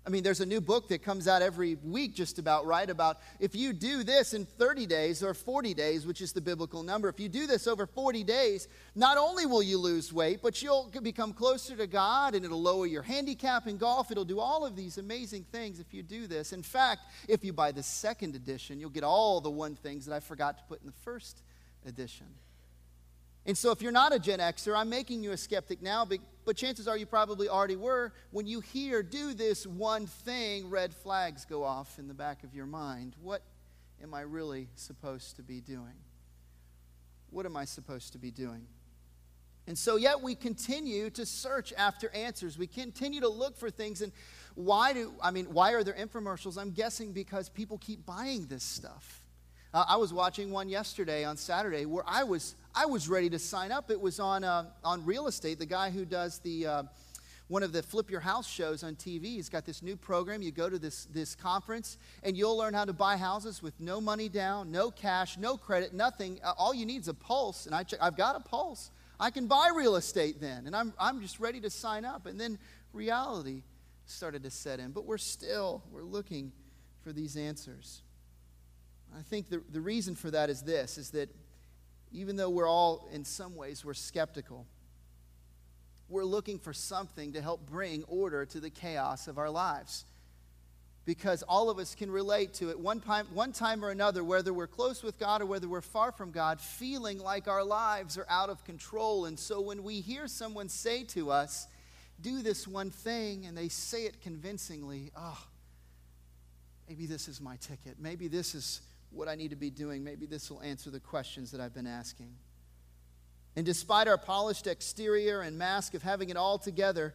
I 0.04 0.10
mean, 0.10 0.24
there's 0.24 0.40
a 0.40 0.46
new 0.46 0.60
book 0.60 0.88
that 0.88 1.04
comes 1.04 1.28
out 1.28 1.42
every 1.42 1.76
week, 1.76 2.14
just 2.14 2.40
about 2.40 2.66
right, 2.66 2.90
about 2.90 3.18
if 3.38 3.54
you 3.54 3.72
do 3.72 4.02
this 4.02 4.34
in 4.34 4.46
30 4.46 4.86
days 4.86 5.22
or 5.22 5.32
40 5.32 5.74
days, 5.74 6.04
which 6.04 6.20
is 6.20 6.32
the 6.32 6.40
biblical 6.40 6.82
number, 6.82 7.08
if 7.08 7.20
you 7.20 7.28
do 7.28 7.46
this 7.46 7.68
over 7.68 7.86
40 7.86 8.24
days, 8.24 8.66
not 8.96 9.16
only 9.16 9.46
will 9.46 9.62
you 9.62 9.78
lose 9.78 10.12
weight, 10.12 10.40
but 10.42 10.60
you'll 10.60 10.90
become 11.02 11.32
closer 11.32 11.76
to 11.76 11.86
God 11.86 12.34
and 12.34 12.44
it'll 12.44 12.60
lower 12.60 12.86
your 12.86 13.02
handicap 13.02 13.68
in 13.68 13.76
golf. 13.76 14.10
It'll 14.10 14.24
do 14.24 14.40
all 14.40 14.66
of 14.66 14.74
these 14.74 14.98
amazing 14.98 15.44
things 15.52 15.78
if 15.78 15.94
you 15.94 16.02
do 16.02 16.26
this. 16.26 16.52
In 16.52 16.64
fact, 16.64 17.02
if 17.28 17.44
you 17.44 17.52
buy 17.52 17.70
the 17.70 17.84
second 17.84 18.34
edition, 18.34 18.80
you'll 18.80 18.90
get 18.90 19.04
all 19.04 19.40
the 19.40 19.50
one 19.50 19.76
things 19.76 20.06
that 20.06 20.14
I 20.14 20.18
forgot 20.18 20.58
to 20.58 20.64
put 20.64 20.80
in 20.80 20.86
the 20.86 20.92
first 21.04 21.42
edition. 21.86 22.26
And 23.46 23.58
so, 23.58 23.72
if 23.72 23.82
you're 23.82 23.92
not 23.92 24.14
a 24.14 24.20
Gen 24.20 24.38
Xer, 24.38 24.76
I'm 24.76 24.88
making 24.88 25.24
you 25.24 25.32
a 25.32 25.36
skeptic 25.36 25.82
now, 25.82 26.04
but, 26.44 26.56
chances 26.56 26.88
are 26.88 26.96
you 26.96 27.06
probably 27.06 27.48
already 27.48 27.76
were. 27.76 28.12
When 28.30 28.46
you 28.46 28.60
hear, 28.60 29.02
do 29.02 29.34
this 29.34 29.66
one 29.66 30.06
thing, 30.06 30.70
red 30.70 30.94
flags 30.94 31.44
go 31.44 31.64
off 31.64 31.98
in 31.98 32.08
the 32.08 32.14
back 32.14 32.44
of 32.44 32.54
your 32.54 32.66
mind. 32.66 33.14
What 33.20 33.42
am 34.02 34.14
I 34.14 34.22
really 34.22 34.68
supposed 34.74 35.36
to 35.36 35.42
be 35.42 35.60
doing? 35.60 35.94
What 37.30 37.46
am 37.46 37.56
I 37.56 37.64
supposed 37.64 38.12
to 38.12 38.18
be 38.18 38.30
doing? 38.30 38.66
And 39.66 39.78
so, 39.78 39.96
yet 39.96 40.20
we 40.20 40.34
continue 40.34 41.08
to 41.10 41.24
search 41.24 41.72
after 41.76 42.10
answers. 42.10 42.58
We 42.58 42.66
continue 42.66 43.20
to 43.20 43.28
look 43.28 43.56
for 43.56 43.70
things. 43.70 44.02
And 44.02 44.12
why 44.56 44.92
do, 44.92 45.12
I 45.22 45.30
mean, 45.30 45.46
why 45.46 45.72
are 45.72 45.84
there 45.84 45.94
infomercials? 45.94 46.58
I'm 46.58 46.72
guessing 46.72 47.12
because 47.12 47.48
people 47.48 47.78
keep 47.78 48.04
buying 48.04 48.46
this 48.46 48.64
stuff. 48.64 49.20
Uh, 49.72 49.84
I 49.88 49.96
was 49.96 50.12
watching 50.12 50.50
one 50.50 50.68
yesterday 50.68 51.24
on 51.24 51.36
Saturday 51.36 51.86
where 51.86 52.04
I 52.06 52.24
was, 52.24 52.56
I 52.74 52.86
was 52.86 53.06
ready 53.06 53.28
to 53.30 53.38
sign 53.38 53.70
up. 53.70 53.90
It 53.90 54.00
was 54.00 54.18
on, 54.18 54.44
uh, 54.44 54.64
on 54.82 55.04
real 55.04 55.26
estate. 55.26 55.58
The 55.58 55.66
guy 55.66 55.90
who 55.90 56.06
does 56.06 56.38
the, 56.38 56.66
uh, 56.66 56.82
one 57.48 57.62
of 57.62 57.70
the 57.72 57.82
Flip 57.82 58.10
Your 58.10 58.20
House 58.20 58.48
shows 58.48 58.82
on 58.82 58.94
TV, 58.94 59.24
he's 59.24 59.50
got 59.50 59.66
this 59.66 59.82
new 59.82 59.94
program. 59.94 60.40
You 60.40 60.52
go 60.52 60.70
to 60.70 60.78
this, 60.78 61.04
this 61.06 61.34
conference 61.34 61.98
and 62.22 62.34
you'll 62.34 62.56
learn 62.56 62.72
how 62.72 62.86
to 62.86 62.94
buy 62.94 63.18
houses 63.18 63.62
with 63.62 63.78
no 63.78 64.00
money 64.00 64.30
down, 64.30 64.70
no 64.70 64.90
cash, 64.90 65.36
no 65.36 65.58
credit, 65.58 65.92
nothing. 65.92 66.40
Uh, 66.42 66.54
all 66.56 66.72
you 66.72 66.86
need 66.86 67.02
is 67.02 67.08
a 67.08 67.14
pulse. 67.14 67.66
And 67.66 67.74
I 67.74 67.82
check, 67.82 67.98
I've 68.00 68.16
got 68.16 68.36
a 68.36 68.40
pulse. 68.40 68.90
I 69.20 69.30
can 69.30 69.48
buy 69.48 69.70
real 69.76 69.96
estate 69.96 70.40
then. 70.40 70.66
And 70.66 70.74
I'm, 70.74 70.94
I'm 70.98 71.20
just 71.20 71.40
ready 71.40 71.60
to 71.60 71.68
sign 71.68 72.06
up. 72.06 72.24
And 72.24 72.40
then 72.40 72.58
reality 72.94 73.64
started 74.06 74.44
to 74.44 74.50
set 74.50 74.80
in. 74.80 74.92
But 74.92 75.04
we're 75.04 75.18
still, 75.18 75.82
we're 75.92 76.04
looking 76.04 76.52
for 77.02 77.12
these 77.12 77.36
answers. 77.36 78.00
I 79.14 79.20
think 79.20 79.50
the, 79.50 79.62
the 79.70 79.80
reason 79.82 80.14
for 80.14 80.30
that 80.30 80.48
is 80.48 80.62
this 80.62 80.96
is 80.96 81.10
that 81.10 81.28
even 82.12 82.36
though 82.36 82.50
we're 82.50 82.68
all 82.68 83.08
in 83.12 83.24
some 83.24 83.56
ways 83.56 83.84
we're 83.84 83.94
skeptical, 83.94 84.66
we're 86.08 86.24
looking 86.24 86.58
for 86.58 86.72
something 86.72 87.32
to 87.32 87.40
help 87.40 87.68
bring 87.68 88.04
order 88.04 88.44
to 88.44 88.60
the 88.60 88.70
chaos 88.70 89.28
of 89.28 89.38
our 89.38 89.50
lives. 89.50 90.04
Because 91.04 91.42
all 91.42 91.68
of 91.68 91.78
us 91.78 91.96
can 91.96 92.12
relate 92.12 92.54
to 92.54 92.70
it 92.70 92.78
one 92.78 93.00
time, 93.00 93.26
one 93.34 93.50
time 93.50 93.84
or 93.84 93.90
another, 93.90 94.22
whether 94.22 94.52
we're 94.52 94.68
close 94.68 95.02
with 95.02 95.18
God 95.18 95.42
or 95.42 95.46
whether 95.46 95.68
we're 95.68 95.80
far 95.80 96.12
from 96.12 96.30
God, 96.30 96.60
feeling 96.60 97.18
like 97.18 97.48
our 97.48 97.64
lives 97.64 98.16
are 98.16 98.26
out 98.28 98.50
of 98.50 98.62
control. 98.64 99.24
And 99.24 99.36
so 99.36 99.60
when 99.60 99.82
we 99.82 100.00
hear 100.00 100.28
someone 100.28 100.68
say 100.68 101.02
to 101.04 101.32
us, 101.32 101.66
do 102.20 102.40
this 102.40 102.68
one 102.68 102.90
thing, 102.90 103.46
and 103.46 103.58
they 103.58 103.68
say 103.68 104.04
it 104.04 104.20
convincingly, 104.22 105.10
oh, 105.16 105.42
maybe 106.88 107.06
this 107.06 107.26
is 107.26 107.40
my 107.40 107.56
ticket. 107.56 107.96
Maybe 107.98 108.28
this 108.28 108.54
is 108.54 108.80
what 109.12 109.28
I 109.28 109.34
need 109.34 109.50
to 109.50 109.56
be 109.56 109.70
doing. 109.70 110.02
Maybe 110.02 110.26
this 110.26 110.50
will 110.50 110.62
answer 110.62 110.90
the 110.90 111.00
questions 111.00 111.50
that 111.52 111.60
I've 111.60 111.74
been 111.74 111.86
asking. 111.86 112.34
And 113.54 113.66
despite 113.66 114.08
our 114.08 114.18
polished 114.18 114.66
exterior 114.66 115.42
and 115.42 115.58
mask 115.58 115.94
of 115.94 116.02
having 116.02 116.30
it 116.30 116.36
all 116.36 116.58
together, 116.58 117.14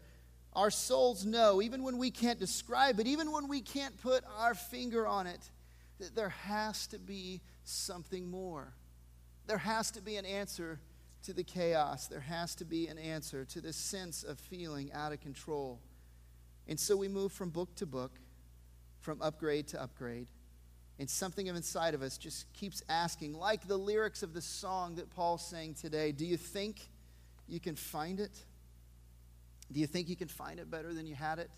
our 0.54 0.70
souls 0.70 1.26
know, 1.26 1.62
even 1.62 1.84
when 1.84 1.98
we 1.98 2.12
can't 2.12 2.40
describe 2.40 3.00
it, 3.00 3.08
even 3.08 3.32
when 3.32 3.48
we 3.48 3.62
can't 3.62 4.00
put 4.02 4.24
our 4.38 4.54
finger 4.54 5.08
on 5.08 5.28
it, 5.28 5.50
that 6.00 6.16
there 6.16 6.30
has 6.30 6.88
to 6.88 7.00
be 7.00 7.42
something 7.64 8.30
more. 8.30 8.74
There 9.48 9.58
has 9.58 9.92
to 9.92 10.02
be 10.02 10.18
an 10.18 10.26
answer 10.26 10.80
to 11.24 11.34
the 11.34 11.44
chaos. 11.44 12.08
There 12.08 12.20
has 12.20 12.54
to 12.56 12.66
be 12.66 12.88
an 12.88 12.98
answer 12.98 13.46
to 13.46 13.62
this 13.62 13.76
sense 13.76 14.24
of 14.24 14.40
feeling 14.40 14.92
out 14.94 15.14
of 15.14 15.22
control. 15.22 15.80
And 16.68 16.80
so 16.80 16.96
we 16.96 17.08
move 17.08 17.32
from 17.32 17.50
book 17.50 17.76
to 17.76 17.86
book, 17.86 18.12
from 19.00 19.22
upgrade 19.22 19.68
to 19.70 19.82
upgrade. 19.82 20.28
And 21.00 21.10
something 21.10 21.46
inside 21.46 21.94
of 21.94 22.02
us 22.02 22.18
just 22.18 22.52
keeps 22.54 22.82
asking, 22.90 23.34
like 23.34 23.68
the 23.68 23.78
lyrics 23.78 24.24
of 24.24 24.34
the 24.34 24.42
song 24.42 24.96
that 24.96 25.10
Paul 25.12 25.38
sang 25.38 25.76
today, 25.76 26.12
do 26.12 26.26
you 26.26 26.38
think 26.38 26.80
you 27.48 27.60
can 27.60 27.76
find 27.76 28.20
it? 28.20 28.32
Do 29.72 29.80
you 29.80 29.88
think 29.88 30.10
you 30.10 30.16
can 30.16 30.28
find 30.28 30.60
it 30.60 30.72
better 30.72 30.94
than 30.94 31.06
you 31.06 31.14
had 31.14 31.40
it? 31.40 31.52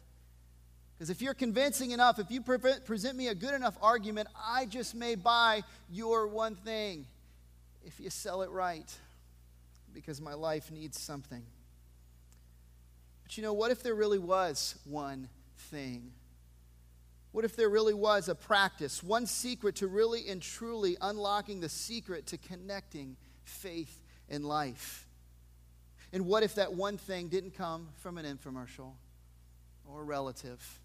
Because 0.97 1.09
if 1.09 1.21
you're 1.21 1.33
convincing 1.33 1.91
enough, 1.91 2.19
if 2.19 2.29
you 2.29 2.41
pre- 2.41 2.57
present 2.85 3.15
me 3.15 3.29
a 3.29 3.35
good 3.35 3.53
enough 3.53 3.77
argument, 3.81 4.27
I 4.45 4.65
just 4.65 4.93
may 4.93 5.15
buy 5.15 5.63
your 5.89 6.27
one 6.27 6.55
thing 6.55 7.05
if 7.85 8.01
you 8.01 8.09
sell 8.09 8.41
it 8.41 8.49
right, 8.49 8.93
because 9.93 10.19
my 10.19 10.33
life 10.33 10.69
needs 10.69 10.99
something. 10.99 11.41
But 13.23 13.37
you 13.37 13.43
know, 13.43 13.53
what 13.53 13.71
if 13.71 13.81
there 13.81 13.95
really 13.95 14.19
was 14.19 14.75
one 14.83 15.29
thing? 15.71 16.11
What 17.31 17.45
if 17.45 17.55
there 17.55 17.69
really 17.69 17.93
was 17.93 18.27
a 18.27 18.35
practice, 18.35 19.03
one 19.03 19.25
secret 19.25 19.75
to 19.77 19.87
really 19.87 20.27
and 20.29 20.41
truly 20.41 20.97
unlocking 20.99 21.59
the 21.59 21.69
secret 21.69 22.27
to 22.27 22.37
connecting 22.37 23.17
faith 23.43 24.01
and 24.29 24.45
life? 24.45 25.07
And 26.11 26.25
what 26.25 26.41
if 26.41 26.55
that 26.55 26.73
one 26.73 26.97
thing 26.97 27.27
didn't 27.27 27.53
come 27.55 27.89
from 27.97 28.17
an 28.17 28.25
infomercial 28.25 28.93
or 29.85 30.01
a 30.01 30.03
relative 30.03 30.79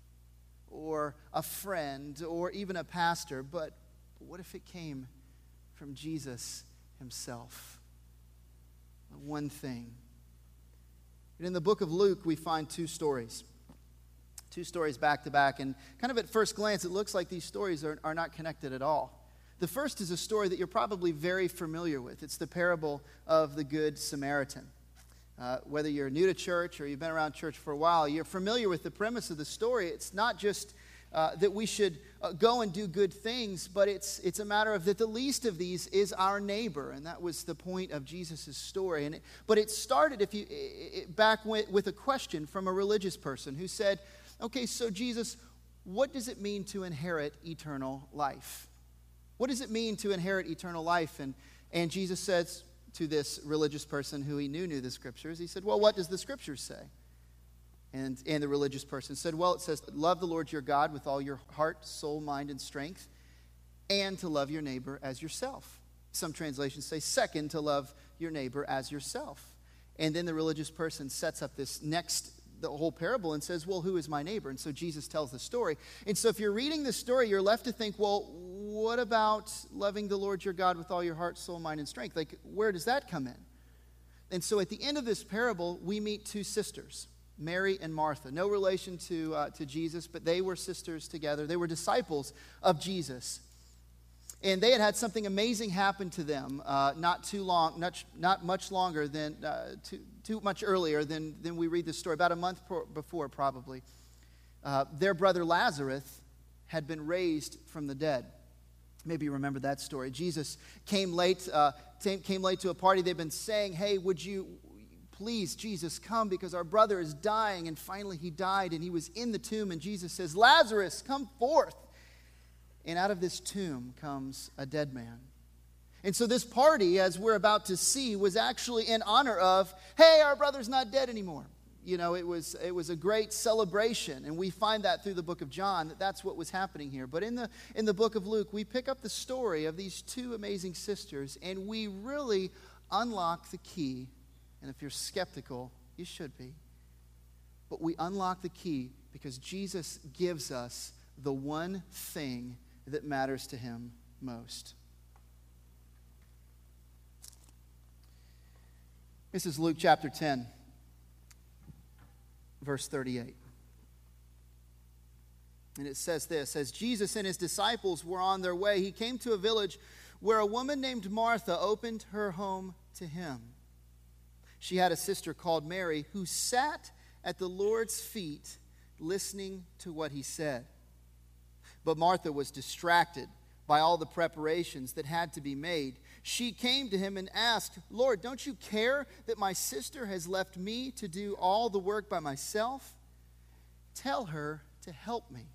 or 0.71 1.15
a 1.33 1.43
friend 1.43 2.23
or 2.27 2.51
even 2.51 2.77
a 2.77 2.85
pastor, 2.85 3.43
but 3.43 3.73
what 4.19 4.41
if 4.41 4.55
it 4.55 4.65
came 4.67 5.09
from 5.75 5.95
Jesus 5.95 6.65
himself? 6.99 7.81
One 9.25 9.49
thing. 9.49 9.95
And 11.39 11.47
in 11.47 11.53
the 11.53 11.61
book 11.61 11.81
of 11.81 11.93
Luke, 11.93 12.21
we 12.25 12.37
find 12.37 12.69
two 12.69 12.87
stories. 12.87 13.45
Two 14.51 14.65
stories 14.65 14.97
back 14.97 15.25
to 15.25 15.31
back. 15.31 15.61
And 15.61 15.75
kind 15.99 16.11
of 16.11 16.19
at 16.19 16.29
first 16.29 16.55
glance, 16.55 16.85
it 16.85 16.91
looks 16.91 17.15
like 17.15 17.29
these 17.29 17.45
stories 17.45 17.85
are, 17.85 17.99
are 18.05 18.15
not 18.15 18.33
connected 18.33 18.73
at 18.73 18.83
all. 18.83 19.21
The 19.61 19.69
first 19.69 20.01
is 20.01 20.11
a 20.11 20.17
story 20.17 20.49
that 20.49 20.59
you're 20.59 20.67
probably 20.67 21.13
very 21.13 21.49
familiar 21.49 22.01
with. 22.01 22.23
It's 22.23 22.37
the 22.37 22.47
parable 22.47 23.03
of 23.27 23.57
the 23.57 23.65
Good 23.65 23.99
Samaritan. 23.99 24.67
Uh, 25.41 25.59
whether 25.65 25.89
you're 25.89 26.11
new 26.11 26.27
to 26.27 26.35
church 26.35 26.81
or 26.81 26.87
you've 26.87 27.01
been 27.01 27.11
around 27.11 27.33
church 27.33 27.59
for 27.59 27.73
a 27.73 27.77
while, 27.77 28.09
you're 28.09 28.25
familiar 28.25 28.69
with 28.69 28.83
the 28.83 28.91
premise 28.91 29.31
of 29.31 29.37
the 29.37 29.45
story. 29.45 29.89
It's 29.89 30.15
not 30.15 30.39
just 30.39 30.75
uh, 31.13 31.37
that 31.37 31.53
we 31.53 31.67
should 31.67 31.99
uh, 32.23 32.33
go 32.33 32.61
and 32.63 32.73
do 32.73 32.87
good 32.87 33.13
things, 33.13 33.69
but 33.69 33.89
it's, 33.89 34.19
it's 34.21 34.41
a 34.41 34.45
matter 34.45 34.75
of 34.75 34.85
that 34.85 34.99
the 34.99 35.07
least 35.07 35.45
of 35.47 35.59
these 35.59 35.87
is 35.89 36.13
our 36.13 36.41
neighbor. 36.41 36.91
And 36.91 37.07
that 37.07 37.23
was 37.23 37.45
the 37.45 37.55
point 37.55 37.93
of 37.93 38.05
Jesus' 38.05 38.57
story. 38.57 39.07
And 39.07 39.15
it, 39.15 39.23
but 39.47 39.57
it 39.57 39.71
started 39.71 40.21
if 40.21 40.35
you, 40.35 40.45
it, 40.51 41.15
back 41.15 41.45
with, 41.45 41.71
with 41.71 41.87
a 41.87 41.93
question 41.93 42.47
from 42.47 42.67
a 42.67 42.73
religious 42.73 43.17
person 43.17 43.57
who 43.57 43.69
said, 43.69 44.01
Okay, 44.41 44.67
so 44.67 44.91
Jesus, 44.91 45.37
what 45.85 46.13
does 46.13 46.29
it 46.29 46.41
mean 46.41 46.65
to 46.65 46.85
inherit 46.85 47.35
eternal 47.45 48.09
life? 48.13 48.69
What 49.37 49.51
does 49.51 49.61
it 49.61 49.71
mean 49.71 49.97
to 49.97 50.13
inherit 50.13 50.47
eternal 50.47 50.85
life? 50.85 51.21
And, 51.21 51.35
and 51.73 51.91
Jesus 51.91 52.21
says, 52.21 52.65
to 52.95 53.07
this 53.07 53.41
religious 53.45 53.85
person 53.85 54.23
who 54.23 54.37
he 54.39 54.49
knew 54.49 54.67
knew 54.67 54.81
the 54.81 54.91
scriptures. 54.91 55.39
He 55.39 55.47
said, 55.47 55.65
Well, 55.65 55.79
what 55.79 55.97
does 55.97 56.09
the 56.09 56.19
scriptures 56.19 56.61
say? 56.61 56.81
And, 57.93 58.21
and 58.27 58.43
the 58.43 58.49
religious 58.49 58.85
person 58.85 59.15
said, 59.15 59.35
Well, 59.35 59.55
it 59.55 59.61
says, 59.61 59.83
Love 59.93 60.21
the 60.21 60.27
Lord 60.27 60.51
your 60.51 60.63
God 60.63 60.93
with 60.93 61.07
all 61.07 61.21
your 61.21 61.41
heart, 61.53 61.87
soul, 61.87 62.21
mind, 62.21 62.51
and 62.51 62.61
strength, 62.61 63.09
and 63.91 64.19
to 64.21 64.29
love 64.29 64.51
your 64.51 64.63
neighbor 64.63 64.99
as 65.03 65.23
yourself. 65.23 65.81
Some 66.13 66.33
translations 66.33 66.87
say, 66.87 67.01
Second, 67.01 67.51
to 67.51 67.61
love 67.61 67.93
your 68.19 68.31
neighbor 68.31 68.65
as 68.69 68.91
yourself. 68.91 69.45
And 69.99 70.15
then 70.15 70.25
the 70.25 70.35
religious 70.35 70.71
person 70.71 71.09
sets 71.09 71.43
up 71.43 71.57
this 71.57 71.83
next 71.83 72.33
the 72.65 72.77
whole 72.77 72.93
parable 72.93 73.35
and 73.35 73.43
says, 73.43 73.67
Well, 73.67 73.81
who 73.81 73.97
is 73.97 74.09
my 74.09 74.23
neighbor? 74.23 74.51
And 74.51 74.59
so 74.59 74.73
Jesus 74.73 75.07
tells 75.07 75.31
the 75.31 75.39
story. 75.39 75.77
And 76.07 76.17
so 76.17 76.29
if 76.29 76.41
you're 76.41 76.53
reading 76.53 76.83
the 76.83 76.93
story, 76.93 77.29
you're 77.29 77.43
left 77.43 77.65
to 77.65 77.73
think, 77.73 77.97
Well, 77.99 78.31
what 78.33 78.99
about 78.99 79.53
loving 79.73 80.09
the 80.09 80.17
Lord 80.17 80.45
your 80.45 80.55
God 80.55 80.77
with 80.77 80.91
all 80.91 81.05
your 81.05 81.15
heart, 81.15 81.39
soul, 81.39 81.59
mind, 81.61 81.81
and 81.81 81.89
strength? 81.89 82.17
Like, 82.17 82.35
where 82.43 82.73
does 82.73 82.87
that 82.87 83.09
come 83.09 83.27
in? 83.27 83.37
And 84.31 84.43
so 84.43 84.59
at 84.59 84.69
the 84.69 84.83
end 84.83 84.99
of 84.99 85.05
this 85.05 85.23
parable, 85.23 85.79
we 85.83 86.01
meet 86.01 86.25
two 86.25 86.43
sisters, 86.43 87.07
Mary 87.39 87.79
and 87.81 87.95
Martha. 87.95 88.31
No 88.31 88.49
relation 88.49 88.99
to, 88.99 89.35
uh, 89.35 89.51
to 89.51 89.67
Jesus, 89.67 90.07
but 90.07 90.25
they 90.25 90.41
were 90.41 90.57
sisters 90.57 91.07
together. 91.07 91.47
They 91.47 91.57
were 91.57 91.67
disciples 91.67 92.33
of 92.63 92.81
Jesus. 92.81 93.41
And 94.45 94.61
they 94.61 94.73
had 94.73 94.81
had 94.83 94.95
something 94.95 95.27
amazing 95.27 95.71
happen 95.71 96.11
to 96.11 96.23
them 96.23 96.63
uh, 96.67 96.93
not 96.99 97.25
too 97.25 97.43
long, 97.43 97.81
not, 97.81 98.05
not 98.17 98.45
much 98.45 98.71
longer 98.71 99.09
than, 99.09 99.43
uh, 99.43 99.77
too, 99.83 100.01
too 100.23 100.41
much 100.43 100.63
earlier 100.65 101.03
than, 101.03 101.35
than 101.41 101.57
we 101.57 101.67
read 101.67 101.87
this 101.87 101.99
story, 101.99 102.13
about 102.13 102.31
a 102.31 102.37
month 102.37 102.61
before, 102.93 103.31
probably. 103.31 103.83
Uh, 104.63 104.85
their 104.99 105.15
brother 105.15 105.47
Lazarus 105.47 106.21
had 106.67 106.87
been 106.87 107.07
raised 107.07 107.59
from 107.67 107.87
the 107.87 107.95
dead. 107.95 108.27
Maybe 109.07 109.25
you 109.25 109.33
remember 109.33 109.61
that 109.61 109.81
story. 109.81 110.11
Jesus 110.11 110.59
came 110.85 111.15
late, 111.15 111.49
uh, 111.51 111.73
came 112.23 112.43
late 112.43 112.61
to 112.61 112.71
a 112.71 112.75
party. 112.75 113.01
They've 113.01 113.17
been 113.17 113.31
saying, 113.31 113.73
Hey, 113.73 113.97
would 113.97 114.23
you 114.23 114.59
please, 115.13 115.55
Jesus, 115.55 115.99
come 115.99 116.29
because 116.29 116.55
our 116.55 116.65
brother 116.65 117.01
is 117.01 117.15
dying. 117.15 117.69
And 117.69 117.79
finally, 117.79 118.17
he 118.17 118.31
died 118.31 118.73
and 118.73 118.83
he 118.83 118.91
was 118.91 119.09
in 119.09 119.33
the 119.33 119.39
tomb. 119.39 119.71
And 119.71 119.81
Jesus 119.81 120.13
says, 120.13 120.37
Lazarus, 120.37 121.03
come 121.07 121.29
forth. 121.39 121.75
And 122.87 122.99
out 122.99 123.11
of 123.11 123.21
this 123.21 123.41
tomb 123.41 123.95
comes 124.01 124.51
a 124.59 124.67
dead 124.67 124.93
man. 124.93 125.19
And 126.03 126.15
so, 126.15 126.27
this 126.27 126.45
party, 126.45 127.01
as 127.01 127.19
we're 127.19 127.35
about 127.35 127.67
to 127.67 127.79
see, 127.79 128.15
was 128.15 128.37
actually 128.37 128.85
in 128.85 129.01
honor 129.03 129.39
of, 129.39 129.73
hey, 129.97 130.21
our 130.23 130.37
brother's 130.37 130.69
not 130.69 130.91
dead 130.91 131.09
anymore. 131.09 131.47
You 131.83 131.97
know, 131.97 132.15
it 132.15 132.27
was, 132.27 132.57
it 132.63 132.75
was 132.75 132.91
a 132.91 132.97
great 132.97 133.33
celebration. 133.33 134.25
And 134.27 134.37
we 134.37 134.51
find 134.51 134.85
that 134.85 135.03
through 135.03 135.15
the 135.15 135.23
book 135.23 135.41
of 135.41 135.49
John, 135.49 135.89
that 135.89 135.99
that's 135.99 136.23
what 136.23 136.37
was 136.37 136.51
happening 136.51 136.91
here. 136.91 137.07
But 137.07 137.23
in 137.23 137.35
the, 137.35 137.49
in 137.75 137.87
the 137.87 137.95
book 137.95 138.17
of 138.17 138.27
Luke, 138.27 138.49
we 138.53 138.65
pick 138.65 138.89
up 138.89 139.01
the 139.01 139.09
story 139.09 139.65
of 139.65 139.77
these 139.77 140.03
two 140.03 140.35
amazing 140.35 140.75
sisters, 140.75 141.39
and 141.43 141.67
we 141.67 141.89
really 141.89 142.51
unlock 142.91 143.51
the 143.51 143.59
key. 143.59 144.09
And 144.61 144.71
if 144.71 144.83
you're 144.83 144.91
skeptical, 144.91 145.73
you 145.97 146.05
should 146.05 146.37
be. 146.37 146.53
But 147.71 147.81
we 147.81 147.95
unlock 147.99 148.43
the 148.43 148.51
key 148.51 148.91
because 149.13 149.39
Jesus 149.39 150.01
gives 150.17 150.51
us 150.51 150.93
the 151.23 151.33
one 151.33 151.83
thing 151.91 152.57
that 152.87 153.05
matters 153.05 153.47
to 153.49 153.57
him 153.57 153.93
most. 154.21 154.75
This 159.33 159.47
is 159.47 159.59
Luke 159.59 159.77
chapter 159.79 160.09
10, 160.09 160.47
verse 162.63 162.87
38. 162.87 163.35
And 165.77 165.87
it 165.89 165.97
says 165.97 166.27
this 166.27 166.55
As 166.55 166.71
Jesus 166.71 167.17
and 167.17 167.27
his 167.27 167.37
disciples 167.37 168.05
were 168.05 168.21
on 168.21 168.43
their 168.43 168.55
way, 168.55 168.81
he 168.81 168.93
came 168.93 169.19
to 169.19 169.33
a 169.33 169.37
village 169.37 169.79
where 170.21 170.39
a 170.39 170.47
woman 170.47 170.81
named 170.81 171.11
Martha 171.11 171.59
opened 171.59 172.07
her 172.13 172.31
home 172.33 172.75
to 172.99 173.07
him. 173.07 173.41
She 174.59 174.77
had 174.77 174.93
a 174.93 174.97
sister 174.97 175.35
called 175.35 175.67
Mary 175.67 176.07
who 176.13 176.25
sat 176.25 176.91
at 177.25 177.39
the 177.39 177.49
Lord's 177.49 178.01
feet 178.01 178.59
listening 178.99 179.65
to 179.81 179.93
what 179.93 180.13
he 180.13 180.23
said. 180.23 180.67
But 181.85 181.99
Martha 181.99 182.33
was 182.33 182.51
distracted 182.51 183.29
by 183.67 183.81
all 183.81 183.97
the 183.97 184.07
preparations 184.07 184.93
that 184.93 185.07
had 185.07 185.33
to 185.35 185.41
be 185.41 185.55
made. 185.55 185.99
She 186.23 186.53
came 186.53 186.91
to 186.91 186.99
him 186.99 187.17
and 187.17 187.31
asked, 187.35 187.79
Lord, 187.91 188.21
don't 188.21 188.45
you 188.45 188.55
care 188.55 189.07
that 189.27 189.39
my 189.39 189.53
sister 189.53 190.07
has 190.07 190.27
left 190.27 190.57
me 190.57 190.91
to 190.93 191.09
do 191.09 191.35
all 191.39 191.71
the 191.71 191.79
work 191.79 192.09
by 192.11 192.21
myself? 192.21 192.95
Tell 193.95 194.27
her 194.27 194.63
to 194.83 194.93
help 194.93 195.31
me. 195.31 195.47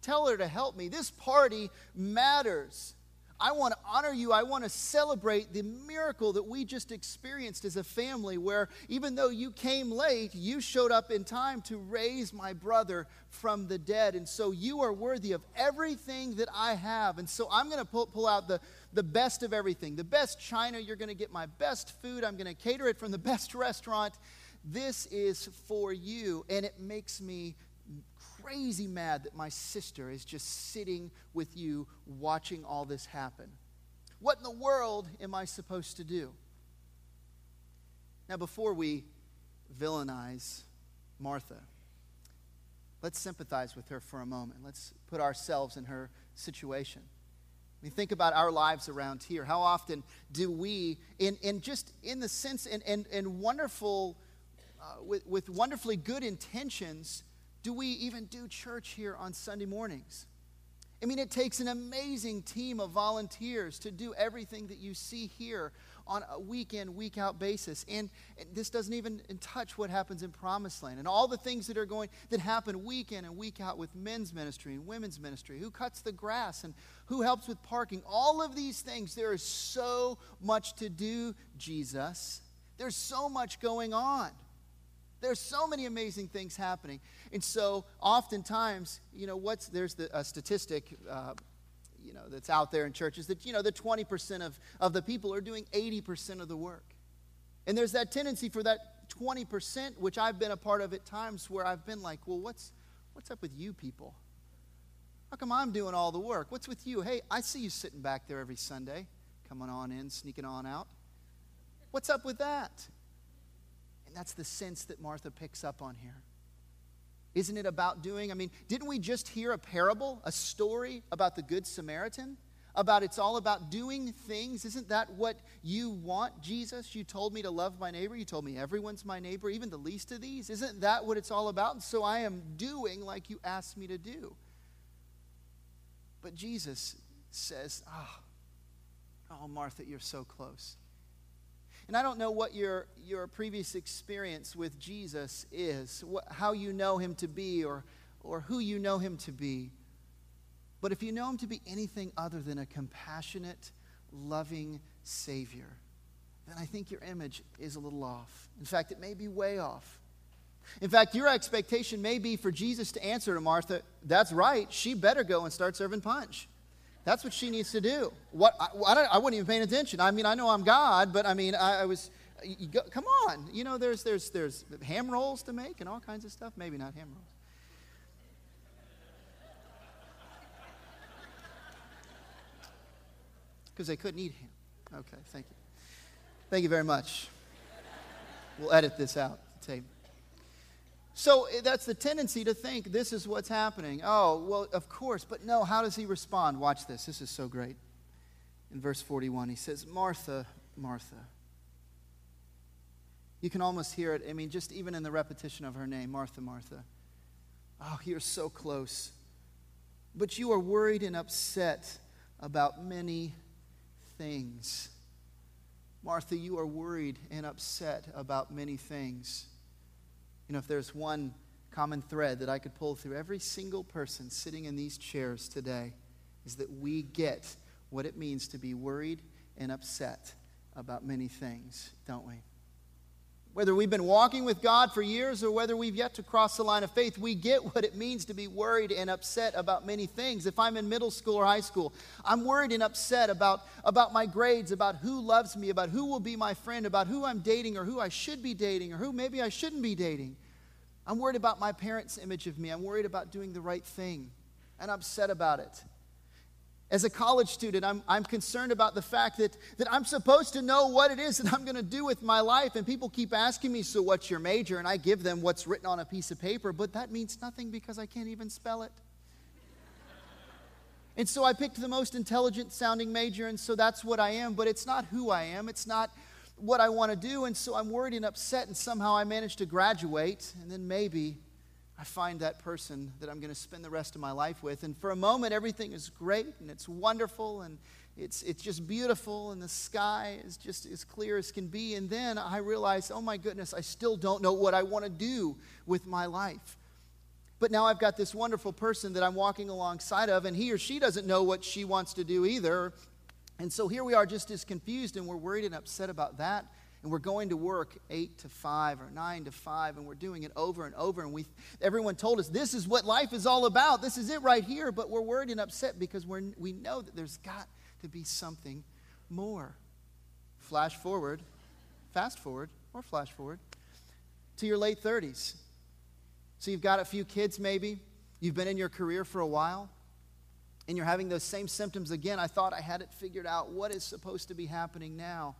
Tell 0.00 0.28
her 0.28 0.36
to 0.36 0.46
help 0.46 0.76
me. 0.76 0.88
This 0.88 1.10
party 1.10 1.70
matters. 1.94 2.94
I 3.40 3.52
want 3.52 3.74
to 3.74 3.78
honor 3.84 4.12
you. 4.12 4.32
I 4.32 4.44
want 4.44 4.64
to 4.64 4.70
celebrate 4.70 5.52
the 5.52 5.62
miracle 5.62 6.32
that 6.34 6.44
we 6.44 6.64
just 6.64 6.92
experienced 6.92 7.64
as 7.64 7.76
a 7.76 7.84
family, 7.84 8.38
where 8.38 8.68
even 8.88 9.16
though 9.16 9.28
you 9.28 9.50
came 9.50 9.90
late, 9.90 10.34
you 10.34 10.60
showed 10.60 10.92
up 10.92 11.10
in 11.10 11.24
time 11.24 11.60
to 11.62 11.78
raise 11.78 12.32
my 12.32 12.52
brother 12.52 13.06
from 13.30 13.66
the 13.66 13.78
dead. 13.78 14.14
And 14.14 14.28
so 14.28 14.52
you 14.52 14.82
are 14.82 14.92
worthy 14.92 15.32
of 15.32 15.42
everything 15.56 16.36
that 16.36 16.48
I 16.54 16.74
have. 16.74 17.18
And 17.18 17.28
so 17.28 17.48
I'm 17.50 17.66
going 17.66 17.80
to 17.80 17.84
pull, 17.84 18.06
pull 18.06 18.28
out 18.28 18.46
the, 18.46 18.60
the 18.92 19.02
best 19.02 19.42
of 19.42 19.52
everything 19.52 19.96
the 19.96 20.04
best 20.04 20.40
china. 20.40 20.78
You're 20.78 20.96
going 20.96 21.08
to 21.08 21.14
get 21.14 21.32
my 21.32 21.46
best 21.46 22.00
food. 22.00 22.24
I'm 22.24 22.36
going 22.36 22.46
to 22.46 22.54
cater 22.54 22.86
it 22.86 22.98
from 22.98 23.10
the 23.10 23.18
best 23.30 23.54
restaurant. 23.54 24.14
This 24.64 25.06
is 25.06 25.48
for 25.66 25.92
you. 25.92 26.46
And 26.48 26.64
it 26.64 26.78
makes 26.78 27.20
me 27.20 27.56
crazy 28.44 28.86
mad 28.86 29.24
that 29.24 29.34
my 29.34 29.48
sister 29.48 30.10
is 30.10 30.24
just 30.24 30.72
sitting 30.72 31.10
with 31.32 31.56
you 31.56 31.86
watching 32.06 32.64
all 32.64 32.84
this 32.84 33.06
happen. 33.06 33.46
What 34.20 34.38
in 34.38 34.42
the 34.42 34.50
world 34.50 35.08
am 35.20 35.34
I 35.34 35.46
supposed 35.46 35.96
to 35.96 36.04
do? 36.04 36.30
Now, 38.28 38.36
before 38.36 38.74
we 38.74 39.04
villainize 39.80 40.62
Martha, 41.18 41.60
let's 43.02 43.18
sympathize 43.18 43.76
with 43.76 43.88
her 43.88 44.00
for 44.00 44.20
a 44.20 44.26
moment. 44.26 44.60
Let's 44.64 44.92
put 45.08 45.20
ourselves 45.20 45.76
in 45.76 45.84
her 45.84 46.10
situation. 46.34 47.02
I 47.04 47.84
mean, 47.84 47.92
think 47.92 48.12
about 48.12 48.34
our 48.34 48.50
lives 48.50 48.88
around 48.88 49.22
here. 49.22 49.44
How 49.44 49.60
often 49.60 50.02
do 50.32 50.50
we, 50.50 50.98
in, 51.18 51.36
in 51.42 51.60
just 51.60 51.92
in 52.02 52.20
the 52.20 52.28
sense, 52.28 52.66
in, 52.66 52.80
in, 52.82 53.06
in 53.10 53.40
wonderful, 53.40 54.16
uh, 54.80 55.02
with, 55.02 55.26
with 55.26 55.50
wonderfully 55.50 55.96
good 55.96 56.22
intentions, 56.22 57.24
do 57.64 57.72
we 57.72 57.86
even 57.86 58.26
do 58.26 58.46
church 58.46 58.90
here 58.90 59.16
on 59.16 59.32
Sunday 59.32 59.64
mornings? 59.64 60.26
I 61.02 61.06
mean, 61.06 61.18
it 61.18 61.30
takes 61.30 61.60
an 61.60 61.68
amazing 61.68 62.42
team 62.42 62.78
of 62.78 62.90
volunteers 62.90 63.78
to 63.80 63.90
do 63.90 64.14
everything 64.14 64.68
that 64.68 64.78
you 64.78 64.94
see 64.94 65.26
here 65.26 65.72
on 66.06 66.22
a 66.30 66.38
week 66.38 66.74
in, 66.74 66.94
week 66.94 67.18
out 67.18 67.38
basis. 67.38 67.84
And, 67.88 68.10
this 68.52 68.68
doesn't 68.70 68.92
even 68.92 69.22
touch 69.40 69.78
what 69.78 69.90
happens 69.90 70.22
in 70.22 70.30
Promised 70.30 70.82
Land 70.82 70.98
and 70.98 71.08
all 71.08 71.26
the 71.26 71.36
things 71.38 71.66
that 71.66 71.78
are 71.78 71.86
going, 71.86 72.10
that 72.30 72.40
happen 72.40 72.84
week 72.84 73.12
in 73.12 73.24
and 73.24 73.36
week 73.36 73.60
out 73.60 73.78
with 73.78 73.94
men's 73.94 74.32
ministry 74.32 74.74
and 74.74 74.86
women's 74.86 75.18
ministry, 75.18 75.58
who 75.58 75.70
cuts 75.70 76.02
the 76.02 76.12
grass 76.12 76.64
and 76.64 76.74
who 77.06 77.22
helps 77.22 77.48
with 77.48 77.62
parking. 77.62 78.02
All 78.06 78.42
of 78.42 78.54
these 78.54 78.82
things, 78.82 79.14
there 79.14 79.32
is 79.32 79.42
so 79.42 80.18
much 80.42 80.74
to 80.76 80.90
do, 80.90 81.34
Jesus. 81.56 82.42
There's 82.76 82.96
so 82.96 83.28
much 83.28 83.60
going 83.60 83.94
on. 83.94 84.30
There's 85.24 85.40
so 85.40 85.66
many 85.66 85.86
amazing 85.86 86.28
things 86.28 86.54
happening. 86.54 87.00
And 87.34 87.42
so, 87.42 87.84
oftentimes, 88.00 89.00
you 89.12 89.26
know, 89.26 89.36
what's 89.36 89.66
there's 89.66 89.94
the, 89.94 90.08
a 90.16 90.24
statistic 90.24 90.96
uh, 91.10 91.34
you 92.04 92.12
know, 92.12 92.28
that's 92.28 92.48
out 92.48 92.70
there 92.70 92.86
in 92.86 92.92
churches 92.92 93.26
that, 93.26 93.44
you 93.44 93.52
know, 93.52 93.62
the 93.62 93.72
20% 93.72 94.40
of, 94.40 94.58
of 94.80 94.92
the 94.92 95.02
people 95.02 95.34
are 95.34 95.40
doing 95.40 95.64
80% 95.72 96.40
of 96.40 96.48
the 96.48 96.56
work. 96.56 96.84
And 97.66 97.76
there's 97.76 97.92
that 97.92 98.12
tendency 98.12 98.48
for 98.48 98.62
that 98.62 99.08
20%, 99.18 99.98
which 99.98 100.18
I've 100.18 100.38
been 100.38 100.50
a 100.50 100.56
part 100.56 100.80
of 100.80 100.92
at 100.92 101.04
times, 101.06 101.48
where 101.50 101.66
I've 101.66 101.84
been 101.86 102.02
like, 102.02 102.20
well, 102.26 102.38
what's, 102.38 102.72
what's 103.14 103.30
up 103.30 103.42
with 103.42 103.52
you 103.56 103.72
people? 103.72 104.14
How 105.30 105.36
come 105.36 105.50
I'm 105.50 105.72
doing 105.72 105.94
all 105.94 106.12
the 106.12 106.20
work? 106.20 106.48
What's 106.50 106.68
with 106.68 106.86
you? 106.86 107.00
Hey, 107.00 107.22
I 107.30 107.40
see 107.40 107.60
you 107.60 107.70
sitting 107.70 108.00
back 108.00 108.28
there 108.28 108.38
every 108.38 108.56
Sunday, 108.56 109.06
coming 109.48 109.68
on 109.68 109.90
in, 109.90 110.10
sneaking 110.10 110.44
on 110.44 110.66
out. 110.66 110.86
What's 111.90 112.10
up 112.10 112.24
with 112.24 112.38
that? 112.38 112.86
And 114.06 114.14
that's 114.14 114.34
the 114.34 114.44
sense 114.44 114.84
that 114.84 115.00
Martha 115.00 115.30
picks 115.30 115.64
up 115.64 115.80
on 115.82 115.96
here. 115.96 116.22
Isn't 117.34 117.56
it 117.56 117.66
about 117.66 118.02
doing? 118.02 118.30
I 118.30 118.34
mean, 118.34 118.50
didn't 118.68 118.86
we 118.86 118.98
just 118.98 119.28
hear 119.28 119.52
a 119.52 119.58
parable, 119.58 120.20
a 120.24 120.30
story 120.30 121.02
about 121.10 121.34
the 121.36 121.42
Good 121.42 121.66
Samaritan? 121.66 122.36
About 122.76 123.04
it's 123.04 123.18
all 123.18 123.36
about 123.36 123.70
doing 123.70 124.12
things. 124.12 124.64
Isn't 124.64 124.88
that 124.88 125.10
what 125.12 125.36
you 125.62 125.90
want, 125.90 126.40
Jesus? 126.42 126.94
You 126.94 127.04
told 127.04 127.32
me 127.32 127.42
to 127.42 127.50
love 127.50 127.78
my 127.78 127.92
neighbor. 127.92 128.16
You 128.16 128.24
told 128.24 128.44
me 128.44 128.58
everyone's 128.58 129.04
my 129.04 129.20
neighbor, 129.20 129.48
even 129.48 129.70
the 129.70 129.76
least 129.76 130.10
of 130.10 130.20
these. 130.20 130.50
Isn't 130.50 130.80
that 130.80 131.04
what 131.04 131.16
it's 131.16 131.30
all 131.30 131.48
about? 131.48 131.74
And 131.74 131.82
so 131.82 132.02
I 132.02 132.20
am 132.20 132.42
doing 132.56 133.00
like 133.00 133.30
you 133.30 133.38
asked 133.44 133.76
me 133.76 133.86
to 133.86 133.98
do. 133.98 134.34
But 136.20 136.34
Jesus 136.34 136.96
says, 137.30 137.82
Oh, 137.88 138.18
oh 139.30 139.46
Martha, 139.46 139.84
you're 139.86 140.00
so 140.00 140.24
close. 140.24 140.76
And 141.86 141.96
I 141.96 142.02
don't 142.02 142.18
know 142.18 142.30
what 142.30 142.54
your, 142.54 142.86
your 143.04 143.26
previous 143.26 143.74
experience 143.74 144.56
with 144.56 144.78
Jesus 144.78 145.46
is, 145.52 146.02
what, 146.06 146.24
how 146.30 146.52
you 146.52 146.72
know 146.72 146.98
him 146.98 147.14
to 147.16 147.28
be, 147.28 147.64
or, 147.64 147.84
or 148.22 148.40
who 148.40 148.58
you 148.58 148.78
know 148.78 148.98
him 148.98 149.16
to 149.18 149.32
be. 149.32 149.70
But 150.80 150.92
if 150.92 151.02
you 151.02 151.12
know 151.12 151.28
him 151.30 151.38
to 151.38 151.46
be 151.46 151.60
anything 151.66 152.12
other 152.16 152.40
than 152.40 152.58
a 152.58 152.66
compassionate, 152.66 153.70
loving 154.12 154.80
Savior, 155.02 155.68
then 156.46 156.56
I 156.58 156.64
think 156.64 156.90
your 156.90 157.00
image 157.02 157.42
is 157.58 157.76
a 157.76 157.80
little 157.80 158.04
off. 158.04 158.48
In 158.58 158.66
fact, 158.66 158.92
it 158.92 159.00
may 159.00 159.14
be 159.14 159.28
way 159.28 159.58
off. 159.58 159.98
In 160.80 160.88
fact, 160.88 161.14
your 161.14 161.28
expectation 161.28 162.00
may 162.00 162.18
be 162.18 162.36
for 162.36 162.50
Jesus 162.50 162.92
to 162.92 163.04
answer 163.04 163.34
to 163.34 163.40
Martha, 163.40 163.82
That's 164.04 164.32
right, 164.32 164.72
she 164.72 164.94
better 164.94 165.22
go 165.22 165.44
and 165.44 165.52
start 165.52 165.76
serving 165.76 166.00
punch. 166.00 166.48
That's 167.04 167.22
what 167.22 167.32
she 167.34 167.50
needs 167.50 167.70
to 167.72 167.80
do. 167.80 168.12
What 168.32 168.54
I, 168.58 168.68
I, 168.86 169.02
I 169.12 169.18
wasn't 169.18 169.34
even 169.34 169.46
paying 169.46 169.62
attention. 169.62 170.00
I 170.00 170.10
mean, 170.10 170.26
I 170.26 170.34
know 170.34 170.48
I'm 170.48 170.64
God, 170.64 171.12
but 171.12 171.26
I 171.26 171.34
mean, 171.34 171.54
I, 171.54 171.82
I 171.82 171.84
was. 171.84 172.10
Go, 172.72 172.80
come 172.90 173.04
on, 173.28 173.46
you 173.52 173.64
know, 173.64 173.78
there's 173.78 174.02
there's 174.02 174.30
there's 174.30 174.64
ham 174.82 175.10
rolls 175.10 175.42
to 175.44 175.52
make 175.52 175.80
and 175.80 175.88
all 175.88 176.00
kinds 176.00 176.24
of 176.24 176.32
stuff. 176.32 176.52
Maybe 176.56 176.76
not 176.76 176.94
ham 176.94 177.08
rolls. 177.12 177.26
Because 183.74 183.88
they 183.88 183.96
couldn't 183.96 184.20
eat 184.20 184.32
ham. 184.40 185.00
Okay, 185.00 185.22
thank 185.32 185.46
you. 185.50 185.56
Thank 186.48 186.62
you 186.62 186.68
very 186.68 186.84
much. 186.84 187.28
We'll 188.58 188.72
edit 188.72 188.96
this 188.96 189.16
out. 189.16 189.40
Tape. 189.62 189.82
So 191.14 191.46
eh, 191.46 191.60
that's 191.62 191.86
the 191.86 191.94
tendency 191.94 192.44
to 192.44 192.54
think 192.54 192.92
this 192.92 193.12
is 193.12 193.26
what's 193.26 193.48
happening. 193.48 194.02
Oh, 194.04 194.44
well, 194.46 194.68
of 194.72 194.88
course. 194.88 195.24
But 195.24 195.44
no, 195.44 195.64
how 195.64 195.82
does 195.82 195.96
he 195.96 196.06
respond? 196.06 196.60
Watch 196.60 196.86
this. 196.86 197.06
This 197.06 197.20
is 197.20 197.30
so 197.30 197.48
great. 197.48 197.76
In 198.72 198.80
verse 198.80 199.00
41, 199.00 199.48
he 199.48 199.54
says, 199.54 199.86
Martha, 199.86 200.46
Martha. 200.76 201.14
You 203.40 203.50
can 203.50 203.60
almost 203.60 203.94
hear 203.94 204.14
it. 204.14 204.22
I 204.28 204.32
mean, 204.32 204.50
just 204.50 204.72
even 204.72 204.94
in 204.94 205.02
the 205.02 205.10
repetition 205.10 205.64
of 205.64 205.74
her 205.76 205.86
name, 205.86 206.10
Martha, 206.10 206.40
Martha. 206.40 206.82
Oh, 207.80 207.98
you're 208.04 208.20
so 208.20 208.48
close. 208.48 209.10
But 210.14 210.38
you 210.38 210.52
are 210.52 210.58
worried 210.58 211.02
and 211.02 211.14
upset 211.14 211.98
about 212.40 212.84
many 212.84 213.34
things. 214.18 214.88
Martha, 216.02 216.36
you 216.36 216.58
are 216.58 216.66
worried 216.66 217.18
and 217.30 217.46
upset 217.46 218.06
about 218.14 218.52
many 218.52 218.76
things. 218.76 219.46
You 220.48 220.52
know, 220.52 220.58
if 220.58 220.66
there's 220.66 220.94
one 220.94 221.34
common 221.70 222.02
thread 222.02 222.38
that 222.40 222.48
I 222.48 222.58
could 222.58 222.74
pull 222.74 222.94
through 222.94 223.16
every 223.16 223.38
single 223.38 223.82
person 223.82 224.30
sitting 224.30 224.64
in 224.64 224.76
these 224.76 224.96
chairs 224.98 225.48
today, 225.48 225.92
is 226.44 226.56
that 226.56 226.70
we 226.70 227.02
get 227.02 227.56
what 227.90 228.06
it 228.06 228.16
means 228.16 228.48
to 228.48 228.58
be 228.58 228.74
worried 228.74 229.22
and 229.56 229.72
upset 229.72 230.34
about 230.76 231.04
many 231.04 231.28
things, 231.28 231.90
don't 232.06 232.26
we? 232.26 232.34
Whether 233.54 233.72
we've 233.72 233.88
been 233.88 234.02
walking 234.02 234.44
with 234.44 234.60
God 234.60 234.92
for 234.92 235.00
years 235.00 235.44
or 235.44 235.50
whether 235.52 235.76
we've 235.76 235.94
yet 235.94 236.14
to 236.14 236.24
cross 236.24 236.56
the 236.56 236.64
line 236.64 236.82
of 236.82 236.90
faith, 236.90 237.16
we 237.16 237.36
get 237.36 237.64
what 237.64 237.84
it 237.84 237.94
means 237.94 238.24
to 238.24 238.34
be 238.34 238.48
worried 238.48 238.90
and 238.90 239.08
upset 239.08 239.54
about 239.56 239.86
many 239.86 240.06
things. 240.06 240.46
If 240.46 240.58
I'm 240.58 240.76
in 240.76 240.88
middle 240.88 241.12
school 241.12 241.36
or 241.36 241.44
high 241.44 241.60
school, 241.60 241.92
I'm 242.24 242.44
worried 242.44 242.72
and 242.72 242.82
upset 242.82 243.30
about, 243.30 243.60
about 243.84 244.12
my 244.12 244.26
grades, 244.26 244.72
about 244.72 244.96
who 244.96 245.20
loves 245.20 245.56
me, 245.56 245.70
about 245.70 245.90
who 245.90 246.06
will 246.06 246.18
be 246.18 246.34
my 246.34 246.52
friend, 246.52 246.84
about 246.84 247.06
who 247.06 247.24
I'm 247.24 247.38
dating 247.38 247.78
or 247.78 247.84
who 247.84 248.00
I 248.00 248.08
should 248.08 248.42
be 248.42 248.54
dating 248.54 248.92
or 248.92 248.96
who 248.96 249.12
maybe 249.12 249.40
I 249.40 249.50
shouldn't 249.50 249.82
be 249.82 249.94
dating. 249.94 250.34
I'm 251.06 251.20
worried 251.20 251.36
about 251.36 251.60
my 251.60 251.70
parents' 251.70 252.18
image 252.18 252.48
of 252.48 252.58
me. 252.58 252.70
I'm 252.70 252.82
worried 252.82 253.06
about 253.06 253.30
doing 253.30 253.52
the 253.52 253.60
right 253.60 253.84
thing 253.84 254.32
and 254.80 254.90
upset 254.90 255.30
about 255.30 255.60
it. 255.60 255.84
As 256.90 257.02
a 257.02 257.10
college 257.10 257.48
student, 257.48 257.84
I'm, 257.84 258.02
I'm 258.06 258.24
concerned 258.24 258.70
about 258.70 258.94
the 258.94 259.02
fact 259.02 259.38
that, 259.38 259.56
that 259.78 259.92
I'm 259.92 260.04
supposed 260.04 260.52
to 260.52 260.62
know 260.62 260.88
what 260.88 261.10
it 261.10 261.18
is 261.18 261.38
that 261.38 261.52
I'm 261.52 261.64
going 261.64 261.76
to 261.76 261.82
do 261.82 262.04
with 262.04 262.22
my 262.22 262.40
life. 262.40 262.76
And 262.76 262.86
people 262.86 263.08
keep 263.08 263.32
asking 263.32 263.72
me, 263.72 263.82
So, 263.82 264.02
what's 264.02 264.30
your 264.30 264.38
major? 264.38 264.78
And 264.78 264.86
I 264.86 264.96
give 264.96 265.22
them 265.22 265.40
what's 265.40 265.66
written 265.66 265.86
on 265.86 266.00
a 266.00 266.04
piece 266.04 266.30
of 266.30 266.40
paper, 266.40 266.72
but 266.72 266.92
that 266.92 267.10
means 267.10 267.38
nothing 267.40 267.70
because 267.70 267.98
I 267.98 268.06
can't 268.06 268.28
even 268.28 268.50
spell 268.50 268.82
it. 268.82 268.92
and 271.16 271.28
so 271.28 271.42
I 271.42 271.54
picked 271.54 271.80
the 271.80 271.88
most 271.88 272.14
intelligent 272.14 272.72
sounding 272.72 273.12
major, 273.12 273.48
and 273.48 273.58
so 273.58 273.74
that's 273.74 274.04
what 274.04 274.20
I 274.20 274.30
am, 274.30 274.52
but 274.52 274.68
it's 274.68 274.86
not 274.86 275.06
who 275.06 275.30
I 275.30 275.42
am. 275.42 275.68
It's 275.68 275.86
not 275.86 276.10
what 276.56 276.80
I 276.80 276.90
want 276.90 277.10
to 277.10 277.16
do. 277.16 277.46
And 277.46 277.56
so 277.56 277.74
I'm 277.74 277.90
worried 277.90 278.12
and 278.12 278.26
upset, 278.26 278.66
and 278.66 278.76
somehow 278.76 279.16
I 279.16 279.24
manage 279.24 279.56
to 279.56 279.66
graduate, 279.66 280.52
and 280.62 280.70
then 280.70 280.86
maybe 280.86 281.38
I 281.98 282.04
find 282.04 282.40
that 282.40 282.58
person 282.58 283.12
that 283.20 283.28
I'm 283.28 283.38
going 283.40 283.52
to 283.52 283.58
spend 283.58 283.84
the 283.84 283.90
rest 283.90 284.14
of 284.14 284.20
my 284.20 284.32
life 284.32 284.62
with. 284.62 284.82
And 284.82 284.96
for 284.96 285.10
a 285.10 285.16
moment, 285.16 285.52
everything 285.52 285.92
is 285.92 286.10
great 286.10 286.46
and 286.60 286.70
it's 286.70 286.88
wonderful 286.88 287.62
and 287.62 287.78
it's, 288.16 288.42
it's 288.42 288.62
just 288.62 288.86
beautiful 288.86 289.52
and 289.52 289.62
the 289.62 289.68
sky 289.68 290.38
is 290.44 290.56
just 290.56 290.86
as 290.86 291.04
clear 291.04 291.38
as 291.38 291.52
can 291.52 291.68
be. 291.68 291.94
And 291.94 292.10
then 292.10 292.36
I 292.36 292.58
realize, 292.58 293.10
oh 293.12 293.20
my 293.20 293.36
goodness, 293.36 293.72
I 293.72 293.80
still 293.80 294.16
don't 294.16 294.42
know 294.42 294.52
what 294.52 294.74
I 294.74 294.82
want 294.82 295.04
to 295.04 295.10
do 295.10 295.56
with 295.86 296.06
my 296.06 296.26
life. 296.26 296.76
But 297.60 297.70
now 297.70 297.86
I've 297.86 298.00
got 298.00 298.16
this 298.16 298.34
wonderful 298.34 298.72
person 298.72 299.12
that 299.12 299.22
I'm 299.22 299.34
walking 299.36 299.70
alongside 299.70 300.28
of, 300.28 300.44
and 300.44 300.56
he 300.56 300.72
or 300.72 300.78
she 300.78 300.98
doesn't 300.98 301.26
know 301.26 301.44
what 301.44 301.64
she 301.64 301.84
wants 301.84 302.14
to 302.14 302.24
do 302.24 302.44
either. 302.44 302.92
And 303.60 303.72
so 303.72 303.86
here 303.86 304.02
we 304.02 304.14
are 304.14 304.26
just 304.26 304.50
as 304.50 304.64
confused, 304.64 305.16
and 305.16 305.26
we're 305.26 305.36
worried 305.36 305.64
and 305.64 305.74
upset 305.74 306.10
about 306.10 306.38
that 306.38 306.66
and 307.04 307.12
we're 307.12 307.20
going 307.20 307.50
to 307.50 307.56
work 307.56 307.96
8 308.10 308.38
to 308.38 308.48
5 308.48 309.00
or 309.00 309.10
9 309.12 309.44
to 309.44 309.52
5 309.52 309.96
and 309.98 310.06
we're 310.06 310.14
doing 310.14 310.42
it 310.42 310.50
over 310.56 310.86
and 310.86 310.94
over. 310.96 311.22
And 311.22 311.32
we 311.32 311.46
everyone 311.80 312.16
told 312.16 312.40
us 312.40 312.48
this 312.48 312.74
is 312.74 312.88
what 312.88 313.04
life 313.04 313.32
is 313.32 313.46
all 313.46 313.66
about. 313.66 314.02
This 314.02 314.18
is 314.18 314.30
it 314.30 314.42
right 314.42 314.64
here. 314.64 314.90
But 314.90 315.10
we're 315.10 315.20
worried 315.20 315.50
and 315.50 315.60
upset 315.60 315.98
because 315.98 316.26
we're, 316.26 316.42
we 316.58 316.72
know 316.72 317.02
that 317.02 317.14
there's 317.14 317.36
got 317.36 317.68
to 318.02 318.08
be 318.08 318.24
something 318.24 318.82
more. 319.30 319.76
Flash 320.58 320.96
forward 320.96 321.40
fast 322.14 322.38
forward 322.38 322.70
or 322.94 323.02
flash 323.02 323.32
forward 323.32 323.58
to 324.56 324.66
your 324.66 324.78
late 324.78 325.02
30s 325.02 325.54
so 326.60 326.70
you've 326.70 326.80
got 326.80 327.00
a 327.00 327.04
few 327.04 327.24
kids 327.24 327.58
maybe. 327.58 327.98
You've 328.40 328.54
been 328.54 328.68
in 328.68 328.78
your 328.78 328.88
career 328.88 329.24
for 329.24 329.40
a 329.40 329.46
while 329.46 329.90
and 330.86 330.96
you're 330.96 331.04
having 331.04 331.28
those 331.28 331.42
same 331.42 331.66
symptoms 331.66 332.10
again. 332.10 332.38
I 332.38 332.46
thought 332.46 332.72
i 332.72 332.80
had 332.80 333.02
it 333.02 333.12
figured 333.12 333.46
out. 333.46 333.70
What 333.70 333.90
is 333.90 334.04
supposed 334.04 334.48
to 334.48 334.54
be 334.54 334.66
happening 334.66 335.16
now 335.16 335.56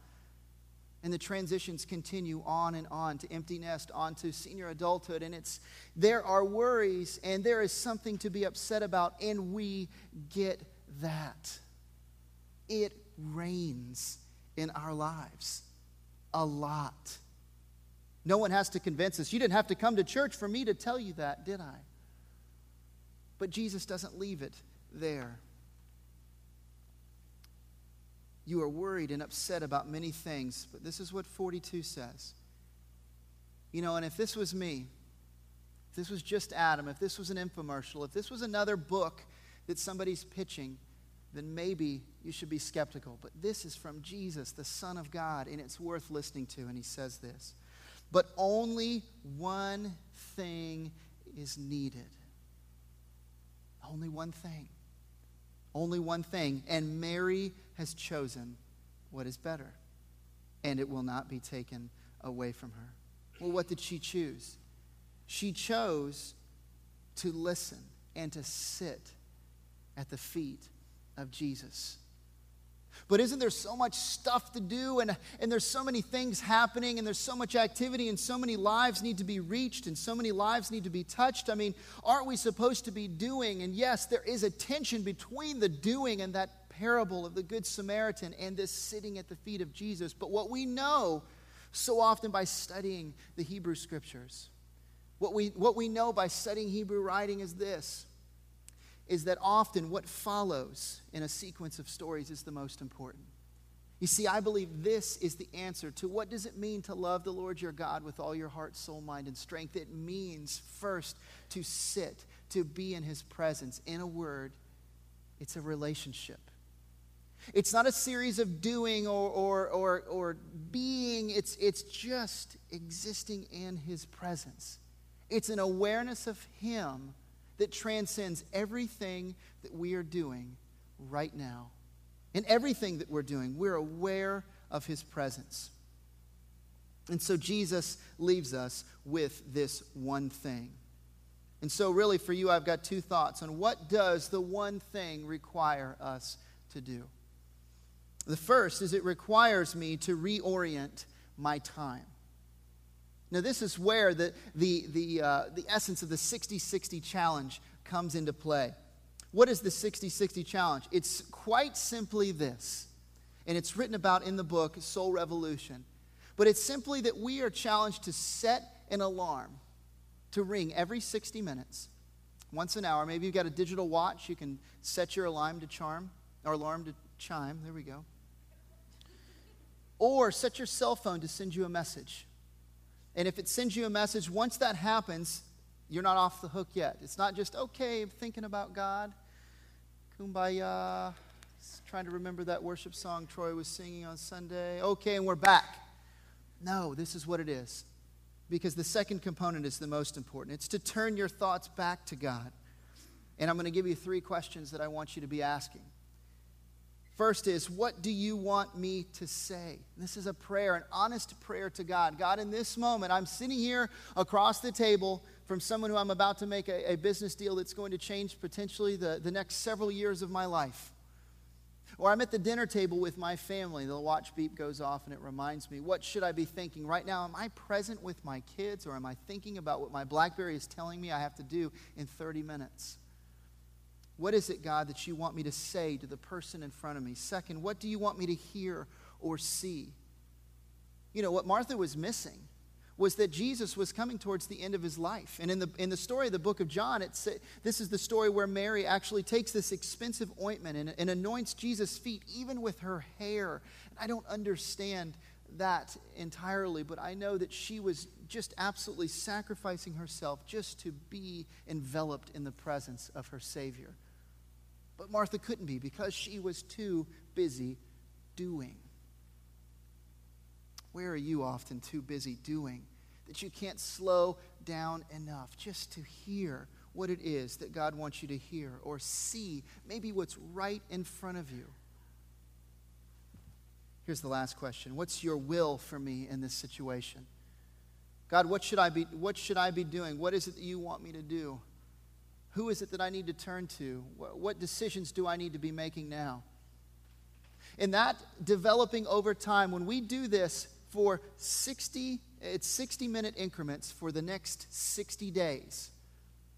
and 1.04 1.12
the 1.12 1.18
transitions 1.18 1.84
continue 1.84 2.42
on 2.46 2.74
and 2.74 2.86
on 2.90 3.18
to 3.18 3.30
empty 3.30 3.58
nest 3.58 3.90
on 3.94 4.14
to 4.16 4.32
senior 4.32 4.70
adulthood. 4.70 5.22
And 5.22 5.34
it's 5.34 5.60
there 5.94 6.24
are 6.24 6.42
worries 6.42 7.20
and 7.22 7.44
there 7.44 7.60
is 7.60 7.72
something 7.72 8.16
to 8.18 8.30
be 8.30 8.44
upset 8.44 8.82
about 8.82 9.14
and 9.22 9.52
we 9.52 9.90
get 10.34 10.62
that. 11.02 11.58
It 12.70 12.96
reigns 13.18 14.16
in 14.56 14.70
our 14.70 14.94
lives 14.94 15.62
a 16.32 16.44
lot. 16.44 17.18
No 18.24 18.38
one 18.38 18.50
has 18.50 18.70
to 18.70 18.80
convince 18.80 19.20
us. 19.20 19.30
You 19.30 19.38
didn't 19.38 19.52
have 19.52 19.66
to 19.66 19.74
come 19.74 19.96
to 19.96 20.04
church 20.04 20.34
for 20.34 20.48
me 20.48 20.64
to 20.64 20.72
tell 20.72 20.98
you 20.98 21.12
that 21.14 21.44
did 21.44 21.60
i? 21.60 21.76
But 23.38 23.50
jesus 23.50 23.84
doesn't 23.84 24.18
leave 24.18 24.40
it 24.40 24.54
there. 24.90 25.38
You 28.46 28.62
are 28.62 28.68
worried 28.68 29.10
and 29.10 29.22
upset 29.22 29.62
about 29.62 29.88
many 29.88 30.10
things, 30.10 30.66
but 30.70 30.84
this 30.84 31.00
is 31.00 31.12
what 31.12 31.26
42 31.26 31.82
says. 31.82 32.34
You 33.72 33.82
know, 33.82 33.96
and 33.96 34.04
if 34.04 34.16
this 34.16 34.36
was 34.36 34.54
me, 34.54 34.86
if 35.90 35.96
this 35.96 36.10
was 36.10 36.22
just 36.22 36.52
Adam, 36.52 36.88
if 36.88 36.98
this 36.98 37.18
was 37.18 37.30
an 37.30 37.36
infomercial, 37.36 38.04
if 38.04 38.12
this 38.12 38.30
was 38.30 38.42
another 38.42 38.76
book 38.76 39.22
that 39.66 39.78
somebody's 39.78 40.24
pitching, 40.24 40.76
then 41.32 41.54
maybe 41.54 42.02
you 42.22 42.32
should 42.32 42.48
be 42.48 42.58
skeptical. 42.58 43.18
But 43.20 43.32
this 43.40 43.64
is 43.64 43.74
from 43.74 44.00
Jesus, 44.02 44.52
the 44.52 44.64
Son 44.64 44.96
of 44.96 45.10
God, 45.10 45.48
and 45.48 45.60
it's 45.60 45.80
worth 45.80 46.10
listening 46.10 46.46
to. 46.46 46.62
And 46.62 46.76
he 46.76 46.82
says 46.82 47.18
this 47.18 47.54
But 48.12 48.30
only 48.36 49.02
one 49.36 49.94
thing 50.36 50.92
is 51.36 51.58
needed. 51.58 52.06
Only 53.90 54.08
one 54.08 54.32
thing. 54.32 54.68
Only 55.74 55.98
one 55.98 56.22
thing. 56.22 56.62
And 56.68 57.00
Mary 57.00 57.52
has 57.76 57.94
chosen 57.94 58.56
what 59.10 59.26
is 59.26 59.36
better, 59.36 59.72
and 60.62 60.78
it 60.80 60.88
will 60.88 61.02
not 61.02 61.28
be 61.28 61.40
taken 61.40 61.90
away 62.20 62.52
from 62.52 62.70
her. 62.72 62.92
Well, 63.40 63.50
what 63.50 63.68
did 63.68 63.80
she 63.80 63.98
choose? 63.98 64.56
She 65.26 65.52
chose 65.52 66.34
to 67.16 67.32
listen 67.32 67.78
and 68.14 68.32
to 68.32 68.42
sit 68.42 69.10
at 69.96 70.10
the 70.10 70.16
feet 70.16 70.68
of 71.16 71.30
Jesus. 71.30 71.96
But 73.06 73.20
isn't 73.20 73.38
there 73.38 73.50
so 73.50 73.76
much 73.76 73.94
stuff 73.94 74.52
to 74.52 74.60
do 74.60 75.00
and, 75.00 75.14
and 75.38 75.52
there's 75.52 75.66
so 75.66 75.84
many 75.84 76.00
things 76.00 76.40
happening 76.40 76.98
and 76.98 77.06
there's 77.06 77.18
so 77.18 77.36
much 77.36 77.54
activity 77.54 78.08
and 78.08 78.18
so 78.18 78.38
many 78.38 78.56
lives 78.56 79.02
need 79.02 79.18
to 79.18 79.24
be 79.24 79.40
reached 79.40 79.86
and 79.86 79.96
so 79.96 80.14
many 80.14 80.32
lives 80.32 80.70
need 80.70 80.84
to 80.84 80.90
be 80.90 81.04
touched? 81.04 81.50
I 81.50 81.54
mean, 81.54 81.74
aren't 82.02 82.26
we 82.26 82.36
supposed 82.36 82.86
to 82.86 82.90
be 82.90 83.06
doing? 83.06 83.62
And 83.62 83.74
yes, 83.74 84.06
there 84.06 84.22
is 84.22 84.42
a 84.42 84.50
tension 84.50 85.02
between 85.02 85.60
the 85.60 85.68
doing 85.68 86.22
and 86.22 86.34
that 86.34 86.70
parable 86.70 87.26
of 87.26 87.34
the 87.34 87.42
Good 87.42 87.66
Samaritan 87.66 88.34
and 88.40 88.56
this 88.56 88.70
sitting 88.70 89.18
at 89.18 89.28
the 89.28 89.36
feet 89.36 89.60
of 89.60 89.72
Jesus. 89.72 90.14
But 90.14 90.30
what 90.30 90.50
we 90.50 90.64
know 90.64 91.22
so 91.72 92.00
often 92.00 92.30
by 92.30 92.44
studying 92.44 93.14
the 93.36 93.42
Hebrew 93.42 93.74
scriptures, 93.74 94.48
what 95.18 95.34
we, 95.34 95.48
what 95.48 95.76
we 95.76 95.88
know 95.88 96.12
by 96.12 96.28
studying 96.28 96.68
Hebrew 96.68 97.00
writing 97.00 97.40
is 97.40 97.54
this 97.54 98.06
is 99.08 99.24
that 99.24 99.38
often 99.40 99.90
what 99.90 100.08
follows 100.08 101.02
in 101.12 101.22
a 101.22 101.28
sequence 101.28 101.78
of 101.78 101.88
stories 101.88 102.30
is 102.30 102.42
the 102.42 102.50
most 102.50 102.80
important. 102.80 103.24
You 104.00 104.06
see, 104.06 104.26
I 104.26 104.40
believe 104.40 104.82
this 104.82 105.16
is 105.18 105.36
the 105.36 105.48
answer 105.54 105.90
to 105.92 106.08
what 106.08 106.28
does 106.28 106.46
it 106.46 106.58
mean 106.58 106.82
to 106.82 106.94
love 106.94 107.24
the 107.24 107.30
Lord 107.32 107.60
your 107.60 107.72
God 107.72 108.02
with 108.02 108.18
all 108.18 108.34
your 108.34 108.48
heart, 108.48 108.76
soul, 108.76 109.00
mind, 109.00 109.28
and 109.28 109.36
strength? 109.36 109.76
It 109.76 109.94
means 109.94 110.60
first 110.80 111.16
to 111.50 111.62
sit, 111.62 112.24
to 112.50 112.64
be 112.64 112.94
in 112.94 113.02
his 113.02 113.22
presence. 113.22 113.80
In 113.86 114.00
a 114.00 114.06
word, 114.06 114.52
it's 115.40 115.56
a 115.56 115.60
relationship. 115.60 116.40
It's 117.52 117.72
not 117.72 117.86
a 117.86 117.92
series 117.92 118.38
of 118.38 118.60
doing 118.60 119.06
or, 119.06 119.28
or, 119.28 119.68
or, 119.68 120.00
or 120.08 120.36
being, 120.70 121.30
it's, 121.30 121.56
it's 121.56 121.82
just 121.82 122.56
existing 122.72 123.44
in 123.52 123.76
his 123.76 124.06
presence. 124.06 124.78
It's 125.28 125.50
an 125.50 125.58
awareness 125.58 126.26
of 126.26 126.42
him 126.60 127.14
that 127.58 127.72
transcends 127.72 128.44
everything 128.52 129.34
that 129.62 129.74
we 129.74 129.94
are 129.94 130.02
doing 130.02 130.56
right 130.98 131.34
now. 131.34 131.70
In 132.32 132.44
everything 132.48 132.98
that 132.98 133.10
we're 133.10 133.22
doing, 133.22 133.56
we're 133.56 133.76
aware 133.76 134.44
of 134.70 134.86
his 134.86 135.02
presence. 135.02 135.70
And 137.08 137.20
so 137.20 137.36
Jesus 137.36 137.98
leaves 138.18 138.54
us 138.54 138.84
with 139.04 139.42
this 139.52 139.82
one 139.94 140.30
thing. 140.30 140.72
And 141.60 141.70
so, 141.70 141.90
really, 141.90 142.18
for 142.18 142.32
you, 142.32 142.50
I've 142.50 142.64
got 142.64 142.84
two 142.84 143.00
thoughts 143.00 143.42
on 143.42 143.58
what 143.58 143.88
does 143.88 144.28
the 144.28 144.40
one 144.40 144.80
thing 144.80 145.26
require 145.26 145.96
us 146.00 146.36
to 146.72 146.80
do. 146.80 147.04
The 148.26 148.36
first 148.36 148.82
is 148.82 148.92
it 148.92 149.04
requires 149.04 149.74
me 149.74 149.96
to 149.98 150.16
reorient 150.16 151.04
my 151.36 151.58
time. 151.58 152.04
Now, 153.34 153.40
this 153.40 153.62
is 153.62 153.80
where 153.80 154.14
the, 154.14 154.32
the, 154.54 154.84
the, 154.90 155.22
uh, 155.22 155.44
the 155.56 155.64
essence 155.68 156.04
of 156.04 156.08
the 156.08 156.16
60 156.16 156.56
60 156.56 157.00
challenge 157.00 157.60
comes 157.82 158.14
into 158.14 158.32
play. 158.32 158.72
What 159.32 159.48
is 159.48 159.60
the 159.60 159.72
60 159.72 160.08
60 160.08 160.44
challenge? 160.44 160.84
It's 160.92 161.22
quite 161.32 161.76
simply 161.76 162.30
this, 162.30 162.86
and 163.48 163.58
it's 163.58 163.76
written 163.76 163.96
about 163.96 164.22
in 164.22 164.36
the 164.36 164.44
book 164.44 164.76
Soul 164.78 165.10
Revolution. 165.10 165.84
But 166.36 166.46
it's 166.46 166.62
simply 166.62 167.00
that 167.00 167.18
we 167.18 167.40
are 167.40 167.50
challenged 167.50 168.04
to 168.04 168.12
set 168.12 168.62
an 168.88 169.00
alarm 169.00 169.50
to 170.30 170.44
ring 170.44 170.72
every 170.72 171.00
60 171.00 171.42
minutes, 171.42 171.88
once 172.52 172.76
an 172.76 172.84
hour. 172.84 173.04
Maybe 173.04 173.26
you've 173.26 173.34
got 173.34 173.46
a 173.46 173.50
digital 173.50 173.88
watch, 173.88 174.28
you 174.28 174.36
can 174.36 174.60
set 174.80 175.16
your 175.16 175.26
alarm 175.26 175.58
to 175.58 175.66
charm, 175.66 176.12
or 176.44 176.52
alarm 176.52 176.84
to 176.84 176.94
chime. 177.18 177.58
There 177.64 177.72
we 177.72 177.82
go. 177.82 178.04
Or 179.98 180.30
set 180.30 180.60
your 180.60 180.66
cell 180.66 180.94
phone 180.94 181.18
to 181.18 181.26
send 181.26 181.56
you 181.56 181.64
a 181.64 181.68
message. 181.68 182.28
And 183.16 183.28
if 183.28 183.38
it 183.38 183.48
sends 183.48 183.76
you 183.76 183.86
a 183.86 183.90
message, 183.90 184.28
once 184.28 184.56
that 184.58 184.76
happens, 184.76 185.42
you're 185.88 186.02
not 186.02 186.16
off 186.16 186.40
the 186.40 186.48
hook 186.48 186.68
yet. 186.74 186.96
It's 187.02 187.18
not 187.18 187.34
just, 187.34 187.54
okay, 187.54 188.02
I'm 188.02 188.08
thinking 188.08 188.44
about 188.44 188.74
God. 188.74 189.12
Kumbaya. 190.18 191.14
Trying 191.86 192.04
to 192.04 192.10
remember 192.10 192.44
that 192.44 192.62
worship 192.62 192.94
song 192.94 193.26
Troy 193.26 193.54
was 193.54 193.68
singing 193.68 194.04
on 194.04 194.16
Sunday. 194.16 194.82
Okay, 194.82 195.16
and 195.16 195.24
we're 195.24 195.34
back. 195.34 195.78
No, 196.60 196.94
this 196.94 197.14
is 197.14 197.26
what 197.26 197.40
it 197.40 197.48
is. 197.48 197.84
Because 198.50 198.74
the 198.74 198.84
second 198.84 199.22
component 199.22 199.64
is 199.64 199.78
the 199.78 199.86
most 199.86 200.16
important. 200.16 200.54
It's 200.54 200.68
to 200.68 200.78
turn 200.78 201.16
your 201.16 201.28
thoughts 201.28 201.68
back 201.68 202.04
to 202.06 202.16
God. 202.16 202.52
And 203.38 203.48
I'm 203.48 203.56
going 203.56 203.64
to 203.64 203.70
give 203.70 203.86
you 203.86 203.94
three 203.94 204.20
questions 204.20 204.70
that 204.72 204.80
I 204.80 204.88
want 204.88 205.16
you 205.16 205.22
to 205.22 205.28
be 205.28 205.42
asking. 205.42 205.80
First 207.16 207.46
is, 207.46 207.70
what 207.70 208.02
do 208.02 208.10
you 208.10 208.36
want 208.36 208.76
me 208.76 209.06
to 209.14 209.26
say? 209.28 209.78
This 209.96 210.16
is 210.16 210.26
a 210.26 210.34
prayer, 210.34 210.74
an 210.74 210.82
honest 210.90 211.38
prayer 211.40 211.70
to 211.70 211.84
God. 211.84 212.18
God, 212.18 212.40
in 212.40 212.50
this 212.50 212.76
moment, 212.76 213.12
I'm 213.12 213.26
sitting 213.26 213.56
here 213.56 213.88
across 214.16 214.58
the 214.58 214.72
table 214.72 215.22
from 215.46 215.60
someone 215.60 215.90
who 215.90 215.96
I'm 215.96 216.10
about 216.10 216.38
to 216.38 216.46
make 216.46 216.68
a, 216.68 216.92
a 216.92 216.96
business 216.96 217.36
deal 217.36 217.54
that's 217.54 217.72
going 217.72 217.92
to 217.92 217.98
change 217.98 218.40
potentially 218.40 218.96
the, 218.96 219.20
the 219.22 219.30
next 219.30 219.56
several 219.56 219.92
years 219.92 220.22
of 220.22 220.30
my 220.30 220.44
life. 220.44 220.92
Or 221.98 222.10
I'm 222.10 222.20
at 222.20 222.32
the 222.32 222.38
dinner 222.38 222.66
table 222.66 222.98
with 222.98 223.16
my 223.16 223.36
family. 223.36 223.86
The 223.86 223.98
watch 223.98 224.34
beep 224.34 224.56
goes 224.56 224.80
off 224.80 225.02
and 225.04 225.14
it 225.14 225.20
reminds 225.20 225.70
me, 225.70 225.78
what 225.78 226.02
should 226.02 226.24
I 226.24 226.32
be 226.32 226.44
thinking? 226.44 226.84
Right 226.84 227.06
now, 227.06 227.22
am 227.24 227.36
I 227.36 227.46
present 227.48 228.02
with 228.02 228.24
my 228.24 228.42
kids 228.56 228.88
or 228.88 228.96
am 228.96 229.06
I 229.06 229.14
thinking 229.28 229.58
about 229.58 229.80
what 229.80 229.92
my 229.92 230.02
Blackberry 230.02 230.56
is 230.56 230.66
telling 230.66 231.00
me 231.00 231.12
I 231.12 231.20
have 231.20 231.36
to 231.36 231.44
do 231.44 231.70
in 231.96 232.06
30 232.06 232.42
minutes? 232.42 232.98
What 234.16 234.34
is 234.34 234.48
it, 234.50 234.62
God, 234.62 234.88
that 234.88 235.06
you 235.06 235.16
want 235.16 235.34
me 235.34 235.42
to 235.42 235.52
say 235.52 235.96
to 235.96 236.06
the 236.06 236.16
person 236.16 236.62
in 236.62 236.70
front 236.70 236.96
of 236.96 237.02
me? 237.02 237.14
Second, 237.14 237.62
what 237.62 237.80
do 237.80 237.88
you 237.88 237.98
want 237.98 238.18
me 238.18 238.26
to 238.26 238.34
hear 238.34 238.86
or 239.20 239.38
see? 239.38 239.92
You 241.12 241.22
know, 241.22 241.32
what 241.32 241.46
Martha 241.46 241.76
was 241.76 241.96
missing 241.96 242.38
was 242.96 243.16
that 243.16 243.32
Jesus 243.32 243.76
was 243.76 243.92
coming 243.92 244.18
towards 244.18 244.46
the 244.46 244.62
end 244.62 244.74
of 244.74 244.82
his 244.82 244.98
life. 244.98 245.38
And 245.40 245.50
in 245.50 245.58
the, 245.58 245.68
in 245.78 245.90
the 245.90 245.96
story 245.96 246.26
of 246.26 246.32
the 246.32 246.38
book 246.38 246.60
of 246.60 246.68
John, 246.68 247.02
it's, 247.02 247.28
this 247.64 247.80
is 247.80 247.88
the 247.88 247.98
story 247.98 248.28
where 248.28 248.46
Mary 248.46 248.86
actually 248.86 249.24
takes 249.24 249.50
this 249.50 249.72
expensive 249.72 250.30
ointment 250.40 250.76
and, 250.76 250.94
and 250.96 251.10
anoints 251.10 251.54
Jesus' 251.54 251.98
feet, 251.98 252.22
even 252.32 252.62
with 252.62 252.80
her 252.80 253.04
hair. 253.18 253.62
And 253.90 253.98
I 253.98 254.06
don't 254.06 254.26
understand 254.28 255.16
that 255.56 255.96
entirely, 256.16 256.84
but 256.84 257.00
I 257.00 257.14
know 257.14 257.36
that 257.36 257.52
she 257.52 257.80
was 257.80 258.06
just 258.28 258.54
absolutely 258.58 259.08
sacrificing 259.08 259.94
herself 259.94 260.46
just 260.46 260.80
to 260.80 260.92
be 261.10 261.46
enveloped 261.68 262.30
in 262.34 262.44
the 262.44 262.52
presence 262.52 263.10
of 263.14 263.28
her 263.28 263.40
Savior. 263.40 263.94
But 265.04 265.10
Martha 265.10 265.38
couldn't 265.38 265.66
be 265.66 265.78
because 265.78 266.14
she 266.14 266.40
was 266.40 266.62
too 266.62 267.06
busy 267.34 267.76
doing. 268.36 268.76
Where 270.92 271.10
are 271.10 271.16
you 271.16 271.42
often 271.42 271.80
too 271.80 272.00
busy 272.00 272.38
doing 272.42 272.86
that 273.26 273.42
you 273.42 273.50
can't 273.50 273.78
slow 273.78 274.38
down 274.64 275.04
enough 275.14 275.58
just 275.58 275.92
to 275.92 276.00
hear 276.00 276.68
what 276.94 277.10
it 277.10 277.20
is 277.22 277.58
that 277.58 277.70
God 277.70 277.94
wants 277.94 278.22
you 278.22 278.28
to 278.28 278.38
hear 278.38 278.78
or 278.82 278.98
see 278.98 279.62
maybe 279.86 280.10
what's 280.10 280.38
right 280.54 280.80
in 280.88 281.04
front 281.04 281.36
of 281.36 281.50
you? 281.50 281.66
Here's 284.06 284.22
the 284.22 284.28
last 284.28 284.56
question 284.56 284.96
What's 284.96 285.22
your 285.22 285.36
will 285.36 285.76
for 285.76 285.98
me 285.98 286.26
in 286.30 286.40
this 286.40 286.54
situation? 286.54 287.26
God, 288.30 288.46
what 288.46 288.64
should 288.64 288.78
I 288.78 288.88
be, 288.88 289.02
what 289.12 289.36
should 289.36 289.58
I 289.58 289.70
be 289.70 289.84
doing? 289.84 290.18
What 290.18 290.32
is 290.32 290.48
it 290.48 290.54
that 290.54 290.64
you 290.64 290.78
want 290.78 291.02
me 291.02 291.12
to 291.12 291.20
do? 291.20 291.60
Who 292.54 292.68
is 292.68 292.82
it 292.82 292.90
that 292.92 293.00
I 293.00 293.10
need 293.10 293.26
to 293.26 293.32
turn 293.32 293.66
to? 293.78 294.04
What 294.16 294.60
decisions 294.60 295.12
do 295.12 295.26
I 295.26 295.36
need 295.36 295.52
to 295.54 295.58
be 295.58 295.72
making 295.72 296.08
now? 296.08 296.42
In 297.78 297.90
that 297.90 298.16
developing 298.42 299.06
over 299.08 299.34
time, 299.34 299.72
when 299.72 299.86
we 299.86 300.00
do 300.00 300.28
this 300.28 300.68
for 300.90 301.20
60, 301.36 302.20
it's 302.40 302.68
60 302.68 303.08
minute 303.08 303.34
increments 303.36 303.90
for 303.90 304.12
the 304.12 304.22
next 304.22 304.72
60 304.72 305.32
days. 305.32 305.90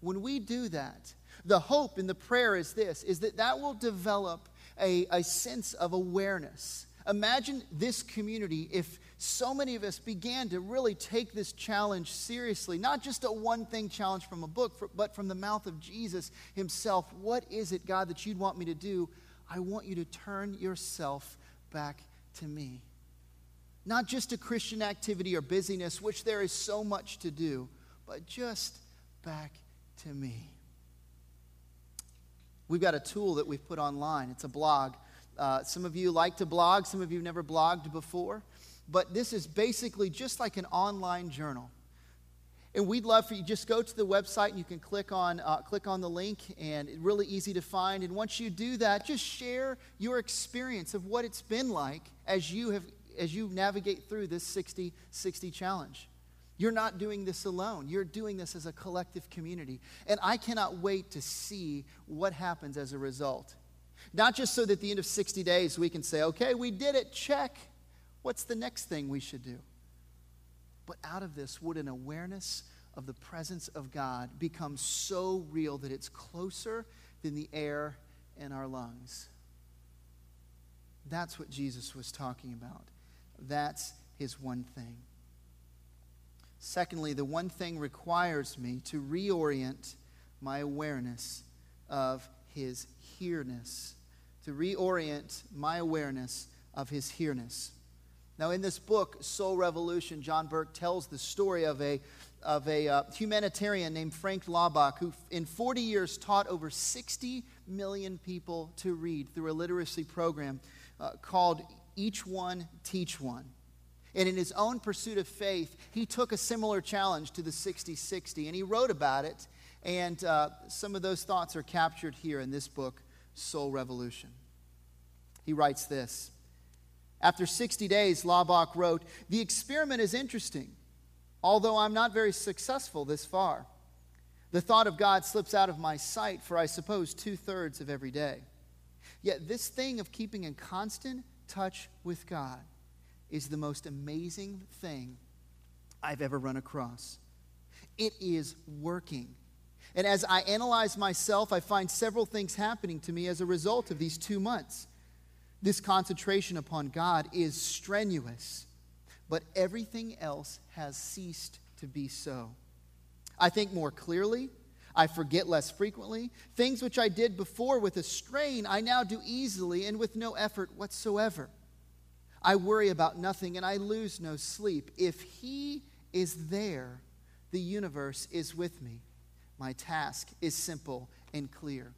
When 0.01 0.21
we 0.21 0.39
do 0.39 0.69
that, 0.69 1.13
the 1.45 1.59
hope 1.59 1.97
in 1.97 2.05
the 2.05 2.15
prayer 2.15 2.55
is 2.55 2.73
this, 2.73 3.01
is 3.01 3.21
that 3.21 3.37
that 3.37 3.59
will 3.59 3.73
develop 3.73 4.47
a, 4.79 5.07
a 5.09 5.23
sense 5.23 5.73
of 5.73 5.93
awareness 5.93 6.85
Imagine 7.07 7.63
this 7.71 8.03
community 8.03 8.67
if 8.71 8.99
so 9.19 9.53
many 9.53 9.75
of 9.75 9.83
us 9.83 9.97
began 9.97 10.49
to 10.49 10.59
really 10.59 10.93
take 10.93 11.33
this 11.33 11.51
challenge 11.51 12.11
seriously, 12.11 12.77
not 12.77 13.01
just 13.01 13.23
a 13.23 13.31
one 13.31 13.65
thing 13.65 13.89
challenge 13.89 14.29
from 14.29 14.43
a 14.43 14.47
book, 14.47 14.91
but 14.95 15.15
from 15.15 15.27
the 15.27 15.35
mouth 15.35 15.65
of 15.65 15.79
Jesus 15.79 16.31
himself. 16.53 17.11
What 17.21 17.43
is 17.49 17.71
it, 17.71 17.87
God, 17.87 18.09
that 18.09 18.25
you'd 18.25 18.37
want 18.37 18.59
me 18.59 18.65
to 18.65 18.75
do? 18.75 19.09
I 19.49 19.59
want 19.59 19.87
you 19.87 19.95
to 19.95 20.05
turn 20.05 20.53
yourself 20.53 21.37
back 21.71 22.03
to 22.39 22.45
me. 22.45 22.81
Not 23.87 24.05
just 24.05 24.33
a 24.33 24.37
Christian 24.37 24.81
activity 24.81 25.35
or 25.35 25.41
busyness, 25.41 26.01
which 26.01 26.23
there 26.23 26.41
is 26.41 26.51
so 26.51 26.83
much 26.83 27.19
to 27.19 27.31
do, 27.31 27.69
but 28.05 28.25
just 28.27 28.77
back 29.23 29.53
to 30.03 30.09
me. 30.09 30.51
We've 32.67 32.81
got 32.81 32.93
a 32.93 32.99
tool 32.99 33.35
that 33.35 33.47
we've 33.47 33.65
put 33.65 33.79
online. 33.79 34.29
It's 34.29 34.43
a 34.43 34.49
blog. 34.49 34.93
Uh, 35.39 35.63
some 35.63 35.85
of 35.85 35.95
you 35.95 36.11
like 36.11 36.37
to 36.37 36.45
blog, 36.45 36.85
some 36.85 37.01
of 37.01 37.11
you 37.11 37.21
never 37.21 37.43
blogged 37.43 37.91
before. 37.91 38.43
But 38.89 39.13
this 39.13 39.33
is 39.33 39.47
basically 39.47 40.09
just 40.09 40.39
like 40.39 40.57
an 40.57 40.65
online 40.65 41.29
journal. 41.29 41.69
And 42.75 42.87
we'd 42.87 43.05
love 43.05 43.27
for 43.27 43.33
you 43.33 43.43
just 43.43 43.67
go 43.67 43.81
to 43.81 43.95
the 43.95 44.05
website 44.05 44.49
and 44.49 44.57
you 44.59 44.63
can 44.63 44.79
click 44.79 45.11
on 45.11 45.39
uh, 45.39 45.57
click 45.57 45.87
on 45.87 45.99
the 45.99 46.09
link 46.09 46.39
and 46.59 46.87
it's 46.87 46.99
really 46.99 47.25
easy 47.25 47.53
to 47.53 47.61
find. 47.61 48.03
And 48.03 48.13
once 48.13 48.39
you 48.39 48.49
do 48.49 48.77
that, 48.77 49.05
just 49.05 49.23
share 49.23 49.77
your 49.97 50.19
experience 50.19 50.93
of 50.93 51.05
what 51.05 51.25
it's 51.25 51.41
been 51.41 51.69
like 51.69 52.03
as 52.27 52.53
you 52.53 52.69
have 52.71 52.83
as 53.17 53.33
you 53.33 53.49
navigate 53.51 54.03
through 54.07 54.27
this 54.27 54.43
60 54.43 54.93
60 55.09 55.49
challenge. 55.49 56.07
You're 56.57 56.71
not 56.71 56.97
doing 56.97 57.25
this 57.25 57.45
alone. 57.45 57.87
You're 57.87 58.03
doing 58.03 58.37
this 58.37 58.55
as 58.55 58.65
a 58.65 58.73
collective 58.73 59.29
community. 59.29 59.79
And 60.07 60.19
I 60.23 60.37
cannot 60.37 60.77
wait 60.77 61.11
to 61.11 61.21
see 61.21 61.85
what 62.07 62.33
happens 62.33 62.77
as 62.77 62.93
a 62.93 62.97
result. 62.97 63.55
Not 64.13 64.35
just 64.35 64.53
so 64.53 64.65
that 64.65 64.73
at 64.73 64.81
the 64.81 64.89
end 64.89 64.99
of 64.99 65.05
60 65.05 65.43
days 65.43 65.77
we 65.77 65.89
can 65.89 66.03
say, 66.03 66.23
okay, 66.23 66.53
we 66.53 66.71
did 66.71 66.95
it, 66.95 67.11
check. 67.11 67.57
What's 68.27 68.43
the 68.43 68.57
next 68.57 68.89
thing 68.89 69.07
we 69.07 69.21
should 69.21 69.41
do? 69.41 69.57
But 70.85 70.97
out 71.01 71.23
of 71.23 71.33
this, 71.33 71.61
would 71.61 71.77
an 71.77 71.87
awareness 71.87 72.63
of 72.97 73.05
the 73.05 73.13
presence 73.13 73.69
of 73.69 73.89
God 73.89 74.31
become 74.37 74.75
so 74.75 75.45
real 75.49 75.77
that 75.77 75.93
it's 75.93 76.09
closer 76.09 76.85
than 77.21 77.35
the 77.35 77.47
air 77.53 77.95
in 78.37 78.51
our 78.51 78.67
lungs? 78.67 79.29
That's 81.09 81.39
what 81.39 81.49
Jesus 81.49 81.95
was 81.95 82.11
talking 82.11 82.51
about. 82.51 82.83
That's 83.47 83.93
his 84.19 84.37
one 84.37 84.65
thing. 84.75 84.97
Secondly, 86.59 87.13
the 87.13 87.23
one 87.23 87.47
thing 87.47 87.79
requires 87.79 88.57
me 88.57 88.81
to 88.87 89.01
reorient 89.01 89.95
my 90.41 90.59
awareness 90.59 91.43
of 91.89 92.27
his 92.53 92.87
here-ness, 92.99 93.93
to 94.43 94.51
reorient 94.51 95.43
my 95.55 95.77
awareness 95.77 96.47
of 96.73 96.89
his 96.89 97.09
here-ness. 97.09 97.71
Now, 98.39 98.51
in 98.51 98.61
this 98.61 98.77
book, 98.77 99.17
Soul 99.21 99.57
Revolution, 99.57 100.21
John 100.21 100.45
Burke 100.45 100.73
tells 100.73 101.07
the 101.07 101.17
story 101.17 101.65
of 101.65 101.81
a, 101.81 101.99
of 102.43 102.67
a 102.67 102.87
uh, 102.87 103.03
humanitarian 103.11 103.93
named 103.93 104.13
Frank 104.13 104.45
Laubach, 104.45 104.99
who 104.99 105.11
in 105.31 105.45
40 105.45 105.81
years 105.81 106.19
taught 106.19 106.47
over 106.47 106.69
60 106.69 107.43
million 107.67 108.19
people 108.19 108.71
to 108.77 108.93
read 108.93 109.33
through 109.33 109.51
a 109.51 109.53
literacy 109.53 110.03
program 110.03 110.59
uh, 110.99 111.11
called 111.19 111.63
Each 111.95 112.27
One, 112.27 112.67
Teach 112.83 113.19
One. 113.19 113.45
And 114.13 114.29
in 114.29 114.35
his 114.35 114.51
own 114.51 114.79
pursuit 114.79 115.17
of 115.17 115.27
faith, 115.27 115.75
he 115.91 116.05
took 116.05 116.31
a 116.31 116.37
similar 116.37 116.79
challenge 116.79 117.31
to 117.31 117.41
the 117.41 117.51
60 117.51 117.95
60, 117.95 118.47
and 118.47 118.55
he 118.55 118.61
wrote 118.61 118.91
about 118.91 119.25
it. 119.25 119.47
And 119.81 120.23
uh, 120.23 120.49
some 120.67 120.95
of 120.95 121.01
those 121.01 121.23
thoughts 121.23 121.55
are 121.55 121.63
captured 121.63 122.13
here 122.13 122.39
in 122.39 122.51
this 122.51 122.67
book, 122.67 123.01
Soul 123.33 123.71
Revolution. 123.71 124.29
He 125.43 125.53
writes 125.53 125.85
this 125.85 126.31
After 127.21 127.45
60 127.45 127.87
days, 127.87 128.23
Laubach 128.23 128.75
wrote, 128.75 129.03
The 129.29 129.41
experiment 129.41 130.01
is 130.01 130.13
interesting, 130.13 130.71
although 131.43 131.77
I'm 131.77 131.93
not 131.93 132.13
very 132.13 132.31
successful 132.31 133.05
this 133.05 133.25
far. 133.25 133.65
The 134.51 134.61
thought 134.61 134.87
of 134.87 134.97
God 134.97 135.25
slips 135.25 135.53
out 135.53 135.69
of 135.69 135.79
my 135.79 135.97
sight 135.97 136.43
for, 136.43 136.57
I 136.57 136.67
suppose, 136.67 137.13
two 137.13 137.35
thirds 137.35 137.81
of 137.81 137.89
every 137.89 138.11
day. 138.11 138.39
Yet, 139.21 139.47
this 139.47 139.67
thing 139.67 139.99
of 139.99 140.11
keeping 140.11 140.43
in 140.43 140.53
constant 140.53 141.25
touch 141.47 141.89
with 142.03 142.27
God 142.27 142.59
is 143.29 143.49
the 143.49 143.57
most 143.57 143.85
amazing 143.85 144.61
thing 144.79 145.17
I've 146.01 146.21
ever 146.21 146.39
run 146.39 146.55
across. 146.55 147.17
It 147.97 148.13
is 148.21 148.55
working. 148.81 149.29
And 149.95 150.05
as 150.05 150.23
I 150.23 150.41
analyze 150.41 150.97
myself, 150.97 151.51
I 151.51 151.59
find 151.59 151.89
several 151.89 152.25
things 152.25 152.55
happening 152.55 152.99
to 153.01 153.11
me 153.11 153.27
as 153.27 153.41
a 153.41 153.45
result 153.45 153.91
of 153.91 153.97
these 153.97 154.17
two 154.17 154.39
months. 154.39 154.87
This 155.61 155.79
concentration 155.79 156.57
upon 156.57 156.89
God 156.89 157.29
is 157.33 157.59
strenuous, 157.59 158.65
but 159.29 159.43
everything 159.55 160.17
else 160.21 160.59
has 160.75 160.95
ceased 160.95 161.59
to 161.77 161.87
be 161.87 162.07
so. 162.07 162.51
I 163.39 163.49
think 163.49 163.73
more 163.73 163.91
clearly. 163.91 164.49
I 164.95 165.05
forget 165.05 165.47
less 165.47 165.69
frequently. 165.69 166.31
Things 166.55 166.81
which 166.81 166.97
I 166.97 167.07
did 167.07 167.37
before 167.37 167.79
with 167.79 167.97
a 167.97 168.03
strain, 168.03 168.65
I 168.67 168.81
now 168.81 169.03
do 169.03 169.19
easily 169.23 169.85
and 169.85 169.99
with 169.99 170.15
no 170.15 170.33
effort 170.33 170.71
whatsoever. 170.75 171.49
I 172.41 172.55
worry 172.55 172.89
about 172.89 173.17
nothing 173.17 173.57
and 173.57 173.65
I 173.65 173.77
lose 173.77 174.19
no 174.19 174.37
sleep. 174.37 174.89
If 174.97 175.21
He 175.21 175.83
is 176.13 176.49
there, 176.49 177.01
the 177.51 177.59
universe 177.59 178.27
is 178.31 178.55
with 178.55 178.81
me. 178.81 179.01
My 179.59 179.73
task 179.73 180.29
is 180.41 180.55
simple 180.55 181.09
and 181.33 181.51
clear. 181.51 181.93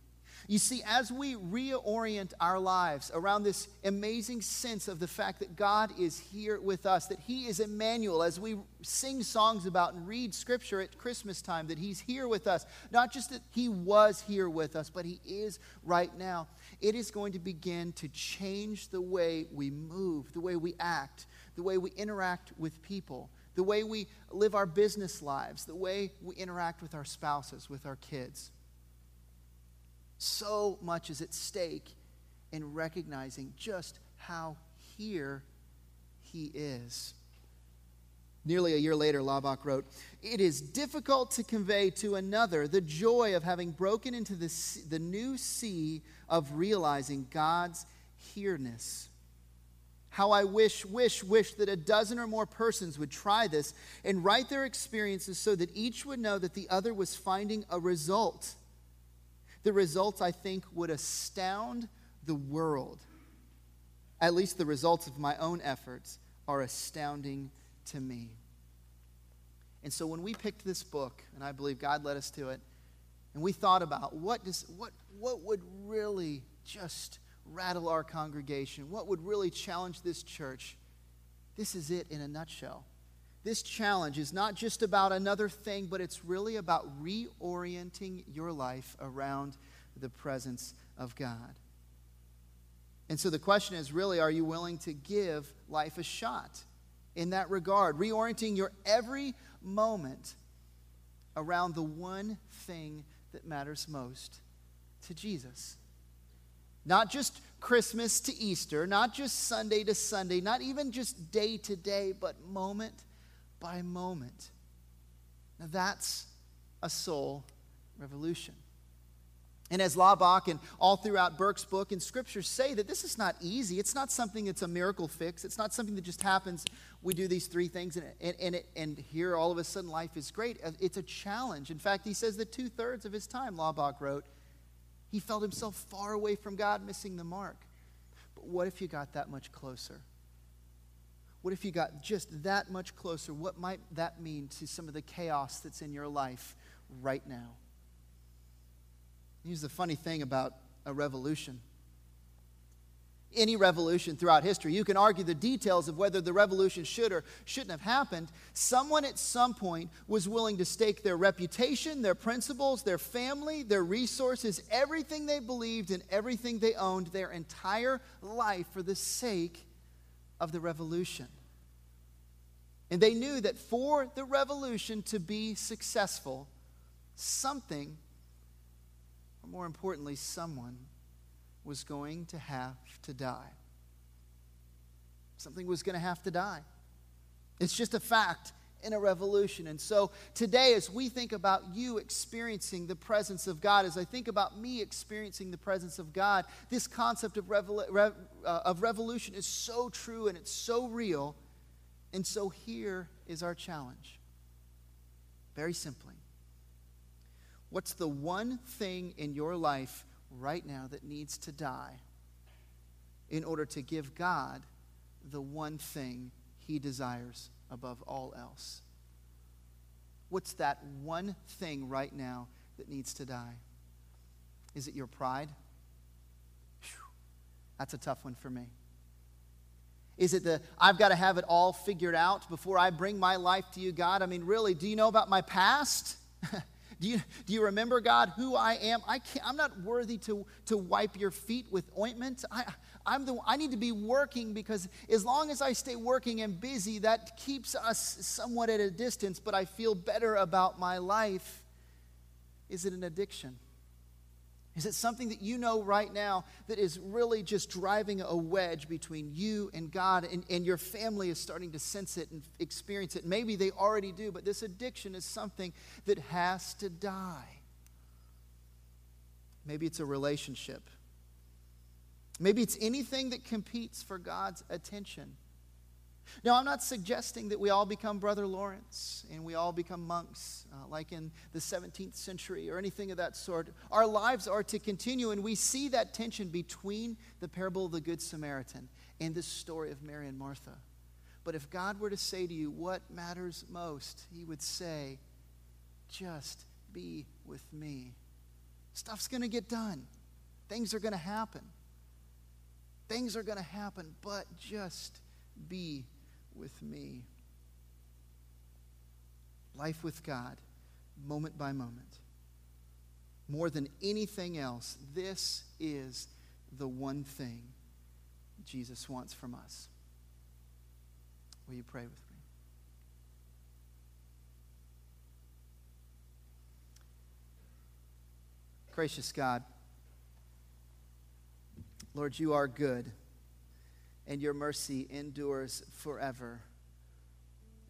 You 0.50 0.58
see, 0.58 0.82
as 0.84 1.12
we 1.12 1.36
reorient 1.36 2.34
our 2.42 2.58
lives 2.58 3.12
around 3.14 3.44
this 3.44 3.68
amazing 3.84 4.42
sense 4.42 4.88
of 4.88 5.00
the 5.00 5.08
fact 5.08 5.42
that 5.42 5.56
God 5.56 5.92
is 6.00 6.18
here 6.18 6.60
with 6.60 6.88
us, 6.88 7.06
that 7.06 7.20
He 7.20 7.46
is 7.46 7.60
Emmanuel, 7.60 8.24
as 8.24 8.40
we 8.40 8.56
sing 8.82 9.22
songs 9.22 9.68
about 9.68 9.94
and 9.94 10.08
read 10.08 10.34
scripture 10.34 10.82
at 10.82 10.98
Christmas 10.98 11.44
time, 11.44 11.68
that 11.68 11.78
He's 11.78 12.00
here 12.00 12.28
with 12.28 12.48
us, 12.48 12.66
not 12.90 13.14
just 13.14 13.30
that 13.30 13.44
He 13.52 13.70
was 13.70 14.22
here 14.22 14.50
with 14.50 14.76
us, 14.76 14.90
but 14.90 15.06
He 15.06 15.20
is 15.24 15.60
right 15.84 16.18
now, 16.18 16.48
it 16.82 16.96
is 16.96 17.12
going 17.12 17.34
to 17.34 17.40
begin 17.40 17.92
to 17.94 18.08
change 18.08 18.90
the 18.90 19.02
way 19.02 19.46
we 19.54 19.70
move, 19.70 20.34
the 20.34 20.42
way 20.42 20.56
we 20.56 20.74
act, 20.80 21.28
the 21.58 21.64
way 21.64 21.78
we 21.78 21.92
interact 21.92 22.54
with 22.58 22.82
people, 22.82 23.30
the 23.54 23.62
way 23.62 23.84
we 23.84 24.08
live 24.32 24.56
our 24.56 24.66
business 24.66 25.22
lives, 25.22 25.66
the 25.66 25.76
way 25.76 26.12
we 26.24 26.34
interact 26.34 26.82
with 26.82 26.96
our 26.96 27.06
spouses, 27.06 27.70
with 27.70 27.86
our 27.86 27.98
kids. 27.98 28.50
So 30.20 30.78
much 30.82 31.10
is 31.10 31.22
at 31.22 31.34
stake 31.34 31.90
in 32.52 32.74
recognizing 32.74 33.54
just 33.58 34.00
how 34.18 34.58
here 34.98 35.44
he 36.22 36.52
is. 36.54 37.14
Nearly 38.46 38.74
a 38.74 38.78
year 38.78 38.96
later, 38.96 39.20
Laubach 39.20 39.64
wrote, 39.64 39.86
It 40.22 40.42
is 40.42 40.60
difficult 40.60 41.32
to 41.32 41.44
convey 41.44 41.90
to 41.92 42.16
another 42.16 42.68
the 42.68 42.82
joy 42.82 43.36
of 43.36 43.44
having 43.44 43.72
broken 43.72 44.14
into 44.14 44.36
the, 44.36 44.54
the 44.90 45.00
new 45.00 45.38
sea 45.38 46.02
of 46.28 46.52
realizing 46.54 47.28
God's 47.32 47.86
here-ness. 48.18 49.08
How 50.10 50.32
I 50.32 50.44
wish, 50.44 50.86
wish, 50.86 51.24
wish 51.24 51.54
that 51.54 51.70
a 51.70 51.78
dozen 51.78 52.20
or 52.20 52.28
more 52.28 52.46
persons 52.46 53.00
would 53.00 53.12
try 53.12 53.48
this 53.48 53.74
and 54.04 54.24
write 54.26 54.50
their 54.50 54.66
experiences 54.66 55.38
so 55.38 55.56
that 55.56 55.70
each 55.74 56.06
would 56.06 56.20
know 56.20 56.38
that 56.40 56.56
the 56.56 56.68
other 56.70 56.94
was 56.94 57.16
finding 57.16 57.64
a 57.70 57.80
result 57.80 58.56
the 59.70 59.74
results, 59.74 60.20
I 60.20 60.32
think, 60.32 60.64
would 60.74 60.90
astound 60.90 61.88
the 62.26 62.34
world. 62.34 62.98
At 64.20 64.34
least 64.34 64.58
the 64.58 64.66
results 64.66 65.06
of 65.06 65.20
my 65.20 65.38
own 65.38 65.62
efforts 65.64 66.18
are 66.48 66.62
astounding 66.62 67.52
to 67.92 68.00
me. 68.00 68.30
And 69.84 69.94
so 69.94 70.08
when 70.08 70.24
we 70.24 70.34
picked 70.34 70.66
this 70.66 70.82
book, 70.82 71.24
and 71.36 71.44
I 71.44 71.52
believe 71.52 71.78
God 71.78 72.04
led 72.04 72.18
us 72.18 72.32
to 72.32 72.50
it, 72.50 72.60
and 73.36 73.44
we 73.44 73.52
thought 73.52 73.84
about 73.84 74.16
what, 74.16 74.44
does, 74.44 74.66
what, 74.76 74.90
what 75.20 75.42
would 75.42 75.62
really 75.86 76.42
just 76.66 77.20
rattle 77.46 77.90
our 77.90 78.04
congregation, 78.04 78.90
what 78.90 79.06
would 79.06 79.24
really 79.24 79.52
challenge 79.52 80.02
this 80.02 80.24
church, 80.24 80.78
this 81.58 81.76
is 81.76 81.92
it 81.92 82.08
in 82.10 82.22
a 82.22 82.28
nutshell. 82.28 82.86
This 83.44 83.62
challenge 83.62 84.18
is 84.18 84.34
not 84.34 84.54
just 84.56 84.84
about 84.84 85.12
another 85.12 85.48
thing, 85.48 85.88
but 85.88 86.02
it's 86.02 86.26
really 86.26 86.58
about 86.58 87.02
reorienting 87.02 88.24
your 88.34 88.52
life 88.52 88.98
around 89.00 89.56
the 89.98 90.10
presence 90.10 90.74
of 90.98 91.16
God. 91.16 91.56
And 93.08 93.20
so 93.20 93.30
the 93.30 93.40
question 93.40 93.76
is 93.76 93.92
really, 93.92 94.20
are 94.20 94.30
you 94.30 94.46
willing 94.46 94.78
to 94.80 94.94
give 94.94 95.52
life 95.68 95.98
a 95.98 96.04
shot 96.04 96.60
in 97.16 97.32
that 97.32 97.50
regard? 97.50 97.98
Reorienting 97.98 98.56
your 98.56 98.72
every 98.86 99.34
moment 99.62 100.36
around 101.36 101.76
the 101.76 101.82
one 101.82 102.38
thing 102.52 103.04
that 103.32 103.48
matters 103.48 103.88
most 103.88 104.42
to 105.08 105.14
Jesus. 105.14 105.78
Not 106.86 107.10
just 107.10 107.40
Christmas 107.60 108.20
to 108.22 108.36
Easter, 108.36 108.86
not 108.86 109.14
just 109.14 109.48
Sunday 109.48 109.84
to 109.86 109.96
Sunday, 109.96 110.42
not 110.42 110.62
even 110.62 110.92
just 110.92 111.32
day 111.32 111.58
to 111.58 111.76
day, 111.76 112.14
but 112.20 112.36
moment 112.48 112.94
by 113.60 113.82
moment. 113.82 114.50
Now 115.60 115.68
that's 115.70 116.26
a 116.82 116.90
soul 116.90 117.44
revolution. 118.00 118.54
And 119.72 119.82
as 119.82 119.96
Laubach 119.96 120.48
and 120.48 120.60
all 120.80 120.98
throughout 120.98 121.38
Burke's 121.38 121.64
book 121.64 121.92
and 121.92 122.02
scriptures 122.02 122.48
say 122.48 122.74
that 122.74 122.88
this 122.88 123.04
is 123.04 123.18
not 123.18 123.36
easy. 123.40 123.78
It's 123.78 123.94
not 123.94 124.12
something 124.12 124.46
that's 124.46 124.64
a 124.64 124.68
miracle 124.68 125.08
fix. 125.08 125.46
It's 125.46 125.60
not 125.60 125.74
something 125.74 125.96
that 125.96 126.04
just 126.04 126.24
happens. 126.24 126.66
We 127.04 127.14
do 127.14 127.28
these 127.28 127.46
three 127.46 127.68
things 127.68 127.96
and, 127.96 128.06
and, 128.20 128.36
and, 128.42 128.56
it, 128.56 128.66
and 128.76 128.98
here 128.98 129.36
all 129.36 129.52
of 129.52 129.60
a 129.60 129.64
sudden 129.64 129.90
life 129.90 130.18
is 130.18 130.32
great. 130.32 130.58
Uh, 130.64 130.72
it's 130.80 130.98
a 130.98 131.04
challenge. 131.04 131.70
In 131.70 131.78
fact, 131.78 132.06
he 132.06 132.14
says 132.14 132.38
that 132.38 132.52
two 132.52 132.68
thirds 132.68 133.06
of 133.06 133.14
his 133.14 133.28
time, 133.28 133.58
Laubach 133.58 134.02
wrote, 134.02 134.26
he 135.12 135.20
felt 135.20 135.42
himself 135.42 135.76
far 135.90 136.14
away 136.14 136.36
from 136.36 136.56
God, 136.56 136.86
missing 136.86 137.18
the 137.18 137.24
mark. 137.24 137.58
But 138.36 138.46
what 138.46 138.68
if 138.68 138.82
you 138.82 138.88
got 138.88 139.14
that 139.14 139.30
much 139.30 139.52
closer? 139.52 140.02
What 141.42 141.54
if 141.54 141.64
you 141.64 141.72
got 141.72 142.02
just 142.02 142.44
that 142.44 142.70
much 142.70 142.96
closer? 142.96 143.34
What 143.34 143.58
might 143.58 143.80
that 143.96 144.22
mean 144.22 144.50
to 144.60 144.68
some 144.68 144.88
of 144.88 144.94
the 144.94 145.02
chaos 145.02 145.60
that's 145.60 145.82
in 145.82 145.94
your 145.94 146.08
life 146.08 146.56
right 147.02 147.26
now? 147.28 147.50
Here's 149.46 149.62
the 149.62 149.70
funny 149.70 149.96
thing 149.96 150.22
about 150.22 150.54
a 150.86 150.92
revolution. 150.92 151.62
Any 153.36 153.56
revolution 153.56 154.18
throughout 154.18 154.44
history, 154.44 154.74
you 154.74 154.84
can 154.84 154.98
argue 154.98 155.24
the 155.24 155.36
details 155.36 155.88
of 155.88 155.98
whether 155.98 156.20
the 156.20 156.34
revolution 156.34 156.84
should 156.84 157.14
or 157.14 157.24
shouldn't 157.46 157.72
have 157.72 157.82
happened. 157.82 158.28
Someone 158.54 159.06
at 159.06 159.20
some 159.20 159.54
point 159.54 159.92
was 160.08 160.28
willing 160.28 160.58
to 160.58 160.66
stake 160.66 161.04
their 161.04 161.16
reputation, 161.16 162.02
their 162.02 162.16
principles, 162.16 162.84
their 162.84 162.98
family, 162.98 163.62
their 163.62 163.84
resources, 163.84 164.64
everything 164.72 165.28
they 165.28 165.40
believed 165.40 165.92
and 165.92 166.04
everything 166.10 166.58
they 166.58 166.74
owned, 166.74 167.08
their 167.08 167.32
entire 167.32 168.02
life 168.22 168.66
for 168.74 168.82
the 168.82 168.96
sake 168.96 169.64
of 170.40 170.52
the 170.52 170.60
revolution. 170.60 171.28
And 172.92 173.00
they 173.00 173.14
knew 173.14 173.40
that 173.42 173.58
for 173.58 174.08
the 174.16 174.24
revolution 174.24 175.04
to 175.04 175.20
be 175.20 175.56
successful, 175.56 176.48
something 177.16 177.98
or 179.44 179.50
more 179.50 179.66
importantly, 179.66 180.16
someone 180.16 180.78
was 181.64 181.84
going 181.84 182.26
to 182.28 182.38
have 182.38 182.78
to 183.04 183.14
die. 183.14 183.52
Something 185.38 185.68
was 185.68 185.84
going 185.84 185.94
to 185.94 186.00
have 186.00 186.22
to 186.24 186.32
die. 186.32 186.62
It's 187.60 187.76
just 187.76 187.94
a 187.94 188.00
fact 188.00 188.54
in 188.84 188.94
a 188.94 189.00
revolution. 189.00 189.68
And 189.68 189.80
so 189.80 190.12
today, 190.34 190.74
as 190.74 190.90
we 190.90 191.10
think 191.10 191.32
about 191.32 191.64
you 191.74 191.98
experiencing 191.98 192.88
the 192.88 192.96
presence 192.96 193.48
of 193.48 193.62
God, 193.62 193.86
as 193.86 193.98
I 193.98 194.06
think 194.06 194.28
about 194.28 194.58
me 194.58 194.82
experiencing 194.82 195.52
the 195.52 195.58
presence 195.58 196.00
of 196.00 196.14
God, 196.14 196.46
this 196.70 196.88
concept 196.88 197.38
of, 197.38 197.46
revol- 197.46 197.86
rev- 197.90 198.16
uh, 198.46 198.62
of 198.66 198.82
revolution 198.82 199.36
is 199.36 199.46
so 199.46 199.90
true 199.90 200.28
and 200.28 200.38
it's 200.38 200.52
so 200.52 200.88
real. 200.88 201.36
And 202.14 202.26
so 202.26 202.50
here 202.50 203.10
is 203.28 203.44
our 203.44 203.54
challenge. 203.54 204.20
Very 205.56 205.74
simply 205.74 206.16
What's 207.70 207.94
the 207.94 208.08
one 208.08 208.58
thing 208.58 209.14
in 209.18 209.34
your 209.34 209.56
life 209.56 210.06
right 210.40 210.66
now 210.66 210.88
that 210.90 211.04
needs 211.04 211.38
to 211.40 211.52
die 211.52 211.98
in 213.30 213.44
order 213.44 213.66
to 213.66 213.82
give 213.82 214.16
God 214.16 214.64
the 215.30 215.42
one 215.42 215.78
thing 215.78 216.32
he 216.58 216.80
desires 216.80 217.50
above 217.72 218.02
all 218.04 218.34
else? 218.38 218.82
What's 220.30 220.54
that 220.54 220.84
one 221.04 221.36
thing 221.48 221.90
right 221.90 222.14
now 222.14 222.48
that 222.78 222.88
needs 222.88 223.14
to 223.16 223.26
die? 223.26 223.56
Is 224.76 224.88
it 224.88 224.94
your 224.94 225.08
pride? 225.08 225.50
Whew, 226.82 227.08
that's 227.78 227.94
a 227.94 227.98
tough 227.98 228.20
one 228.24 228.36
for 228.36 228.50
me. 228.50 228.68
Is 230.18 230.34
it 230.34 230.44
the 230.44 230.62
I've 230.78 231.00
got 231.00 231.10
to 231.10 231.16
have 231.16 231.38
it 231.38 231.46
all 231.48 231.74
figured 231.74 232.14
out 232.14 232.50
before 232.50 232.78
I 232.78 232.90
bring 232.90 233.18
my 233.18 233.38
life 233.38 233.66
to 233.74 233.80
you, 233.80 233.92
God? 233.92 234.22
I 234.22 234.26
mean, 234.26 234.44
really, 234.44 234.74
do 234.74 234.88
you 234.88 234.96
know 234.96 235.08
about 235.08 235.30
my 235.30 235.42
past? 235.42 236.18
Do 237.00 237.08
you, 237.08 237.22
do 237.46 237.54
you 237.54 237.64
remember, 237.64 238.02
God, 238.02 238.34
who 238.36 238.56
I 238.56 238.74
am? 238.74 239.00
I 239.08 239.20
can't, 239.20 239.48
I'm 239.48 239.56
not 239.56 239.80
worthy 239.84 240.18
to, 240.20 240.46
to 240.66 240.76
wipe 240.76 241.18
your 241.18 241.32
feet 241.32 241.68
with 241.72 241.86
ointment. 241.98 242.44
I, 242.52 242.66
I'm 243.06 243.26
the, 243.26 243.38
I 243.46 243.58
need 243.58 243.72
to 243.72 243.78
be 243.78 243.92
working 243.92 244.54
because 244.54 244.88
as 245.10 245.26
long 245.26 245.50
as 245.50 245.62
I 245.62 245.74
stay 245.74 245.96
working 245.96 246.42
and 246.42 246.60
busy, 246.60 247.00
that 247.00 247.38
keeps 247.38 247.76
us 247.76 248.18
somewhat 248.22 248.70
at 248.70 248.80
a 248.80 248.92
distance, 248.92 249.40
but 249.40 249.54
I 249.54 249.66
feel 249.66 249.96
better 249.96 250.36
about 250.36 250.80
my 250.80 250.98
life. 250.98 251.64
Is 252.70 252.86
it 252.86 252.94
an 252.94 253.04
addiction? 253.04 253.58
Is 254.76 254.86
it 254.86 254.94
something 254.94 255.30
that 255.30 255.42
you 255.42 255.58
know 255.58 255.82
right 255.82 256.14
now 256.14 256.46
that 256.68 256.80
is 256.80 257.00
really 257.00 257.44
just 257.44 257.70
driving 257.70 258.22
a 258.22 258.36
wedge 258.36 258.88
between 258.88 259.32
you 259.34 259.70
and 259.74 259.92
God, 259.92 260.26
and, 260.32 260.46
and 260.50 260.66
your 260.66 260.78
family 260.78 261.30
is 261.30 261.40
starting 261.40 261.72
to 261.72 261.80
sense 261.80 262.16
it 262.16 262.32
and 262.32 262.44
experience 262.60 263.16
it? 263.16 263.26
Maybe 263.26 263.56
they 263.56 263.72
already 263.72 264.12
do, 264.12 264.32
but 264.32 264.46
this 264.46 264.62
addiction 264.62 265.16
is 265.16 265.26
something 265.26 265.74
that 266.06 266.20
has 266.20 266.76
to 266.76 266.90
die. 266.90 267.60
Maybe 269.66 269.86
it's 269.86 270.00
a 270.00 270.06
relationship. 270.06 270.84
Maybe 272.40 272.62
it's 272.62 272.78
anything 272.80 273.32
that 273.32 273.44
competes 273.44 274.02
for 274.02 274.18
God's 274.18 274.64
attention. 274.70 275.36
Now, 276.44 276.56
I'm 276.56 276.66
not 276.66 276.84
suggesting 276.84 277.50
that 277.50 277.60
we 277.60 277.70
all 277.70 277.86
become 277.86 278.20
Brother 278.20 278.46
Lawrence 278.48 279.26
and 279.32 279.44
we 279.44 279.56
all 279.56 279.72
become 279.72 280.06
monks 280.06 280.66
uh, 280.72 280.88
like 280.88 281.12
in 281.12 281.32
the 281.54 281.60
17th 281.60 282.16
century 282.16 282.70
or 282.70 282.78
anything 282.78 283.12
of 283.12 283.18
that 283.18 283.36
sort. 283.36 283.70
Our 283.92 284.06
lives 284.06 284.48
are 284.48 284.64
to 284.64 284.80
continue, 284.80 285.32
and 285.32 285.44
we 285.44 285.56
see 285.56 285.90
that 285.90 286.14
tension 286.14 286.50
between 286.50 287.18
the 287.40 287.48
parable 287.48 287.86
of 287.86 287.92
the 287.92 288.02
Good 288.02 288.22
Samaritan 288.22 288.90
and 289.20 289.36
this 289.36 289.48
story 289.48 289.92
of 289.92 290.02
Mary 290.02 290.28
and 290.28 290.38
Martha. 290.38 290.78
But 291.44 291.56
if 291.56 291.70
God 291.70 292.00
were 292.00 292.10
to 292.10 292.18
say 292.18 292.46
to 292.46 292.54
you, 292.54 292.70
What 292.70 293.02
matters 293.10 293.66
most? 293.70 294.26
He 294.32 294.44
would 294.44 294.62
say, 294.62 295.20
Just 296.10 296.66
be 296.94 297.26
with 297.46 297.64
me. 297.74 298.14
Stuff's 298.94 299.28
going 299.28 299.42
to 299.42 299.48
get 299.48 299.68
done, 299.68 300.06
things 300.68 300.94
are 300.94 301.00
going 301.00 301.14
to 301.14 301.18
happen. 301.18 301.62
Things 303.10 303.36
are 303.36 303.42
going 303.42 303.58
to 303.58 303.64
happen, 303.64 304.14
but 304.22 304.46
just 304.60 305.20
be 305.68 306.06
with 306.56 306.80
me. 306.84 307.24
Life 309.76 310.04
with 310.04 310.24
God, 310.24 310.58
moment 311.28 311.58
by 311.58 311.72
moment. 311.72 312.20
More 313.48 313.72
than 313.72 313.90
anything 314.04 314.60
else, 314.60 314.96
this 315.16 315.64
is 315.80 316.28
the 316.78 316.88
one 316.88 317.24
thing 317.24 317.64
Jesus 318.64 319.10
wants 319.10 319.34
from 319.34 319.56
us. 319.56 319.88
Will 321.68 321.76
you 321.76 321.84
pray 321.84 322.04
with 322.04 322.12
me? 322.12 322.38
Gracious 328.94 329.32
God, 329.32 329.64
Lord, 332.14 332.38
you 332.38 332.54
are 332.54 332.68
good 332.68 333.12
and 334.28 334.42
your 334.42 334.54
mercy 334.54 335.08
endures 335.10 335.84
forever. 335.98 336.62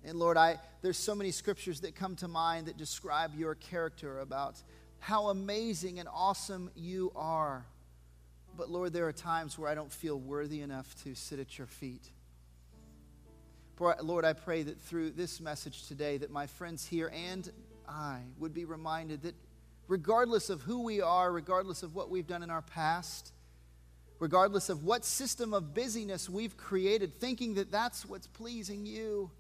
And 0.04 0.18
Lord, 0.18 0.38
I 0.38 0.58
there's 0.82 0.98
so 0.98 1.14
many 1.14 1.32
scriptures 1.32 1.82
that 1.82 1.96
come 1.96 2.16
to 2.18 2.28
mind 2.28 2.68
that 2.68 2.78
describe 2.78 3.36
your 3.36 3.56
character 3.56 4.20
about 4.20 4.56
how 5.00 5.28
amazing 5.28 6.00
and 6.00 6.08
awesome 6.12 6.70
you 6.76 7.12
are. 7.16 7.66
But 8.58 8.70
Lord, 8.70 8.94
there 8.94 9.08
are 9.08 9.14
times 9.14 9.58
where 9.58 9.70
I 9.70 9.76
don't 9.76 9.92
feel 9.92 10.18
worthy 10.18 10.62
enough 10.62 10.96
to 11.04 11.16
sit 11.16 11.40
at 11.40 11.58
your 11.58 11.68
feet. 11.68 12.10
Lord, 14.02 14.26
I 14.26 14.34
pray 14.34 14.64
that 14.64 14.82
through 14.82 15.12
this 15.12 15.40
message 15.40 15.88
today 15.88 16.18
that 16.18 16.32
my 16.32 16.48
friends 16.48 16.86
here 16.86 17.10
and 17.14 17.50
I 17.88 18.20
would 18.38 18.54
be 18.54 18.66
reminded 18.66 19.22
that 19.22 19.36
regardless 19.88 20.50
of 20.50 20.62
who 20.62 20.84
we 20.84 21.00
are, 21.00 21.32
regardless 21.32 21.82
of 21.82 21.96
what 21.96 22.10
we've 22.10 22.28
done 22.28 22.44
in 22.44 22.50
our 22.50 22.62
past, 22.62 23.32
regardless 24.20 24.70
of 24.70 24.84
what 24.84 25.06
system 25.06 25.54
of 25.54 25.74
busyness 25.74 26.30
we've 26.30 26.58
created, 26.58 27.20
thinking 27.20 27.56
that 27.56 27.72
that's 27.72 28.06
what's 28.06 28.28
pleasing 28.28 28.86
you, 28.86 29.32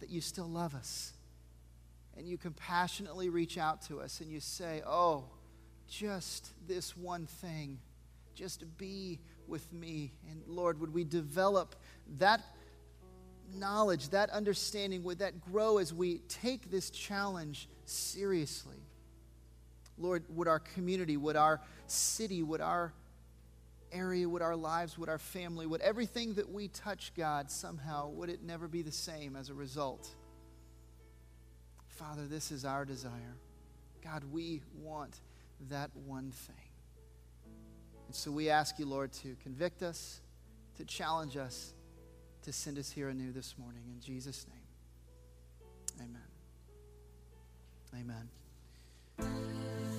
that 0.00 0.10
you 0.10 0.20
still 0.20 0.48
love 0.48 0.74
us. 0.74 1.12
And 2.16 2.26
you 2.26 2.38
compassionately 2.38 3.28
reach 3.28 3.58
out 3.58 3.82
to 3.82 4.00
us 4.00 4.20
and 4.20 4.30
you 4.30 4.40
say, 4.40 4.82
Oh, 4.86 5.24
just 5.88 6.50
this 6.66 6.96
one 6.96 7.26
thing, 7.26 7.78
just 8.34 8.64
be 8.78 9.20
with 9.46 9.72
me. 9.72 10.12
And 10.30 10.42
Lord, 10.46 10.80
would 10.80 10.92
we 10.92 11.04
develop 11.04 11.76
that 12.18 12.40
knowledge, 13.54 14.08
that 14.08 14.30
understanding, 14.30 15.04
would 15.04 15.20
that 15.20 15.40
grow 15.40 15.78
as 15.78 15.94
we 15.94 16.18
take 16.28 16.70
this 16.70 16.90
challenge 16.90 17.68
seriously? 17.84 18.78
Lord, 19.98 20.24
would 20.28 20.48
our 20.48 20.58
community, 20.58 21.16
would 21.16 21.36
our 21.36 21.60
city, 21.86 22.42
would 22.42 22.60
our 22.60 22.92
area, 23.92 24.28
would 24.28 24.42
our 24.42 24.56
lives, 24.56 24.98
would 24.98 25.08
our 25.08 25.18
family, 25.18 25.66
would 25.66 25.80
everything 25.80 26.34
that 26.34 26.50
we 26.50 26.68
touch, 26.68 27.12
God, 27.16 27.50
somehow, 27.50 28.08
would 28.10 28.30
it 28.30 28.42
never 28.42 28.68
be 28.68 28.82
the 28.82 28.92
same 28.92 29.36
as 29.36 29.48
a 29.50 29.54
result? 29.54 30.08
Father, 31.88 32.26
this 32.26 32.52
is 32.52 32.64
our 32.64 32.84
desire. 32.84 33.36
God, 34.04 34.24
we 34.30 34.62
want 34.82 35.20
that 35.70 35.90
one 36.06 36.30
thing. 36.30 36.54
And 38.06 38.14
so 38.14 38.30
we 38.30 38.50
ask 38.50 38.78
you, 38.78 38.86
Lord, 38.86 39.12
to 39.14 39.36
convict 39.42 39.82
us, 39.82 40.20
to 40.76 40.84
challenge 40.84 41.36
us, 41.36 41.72
to 42.42 42.52
send 42.52 42.78
us 42.78 42.90
here 42.90 43.08
anew 43.08 43.32
this 43.32 43.56
morning. 43.58 43.82
In 43.92 44.00
Jesus' 44.00 44.46
name, 44.48 44.62
amen. 46.00 46.22
Amen. 49.18 49.95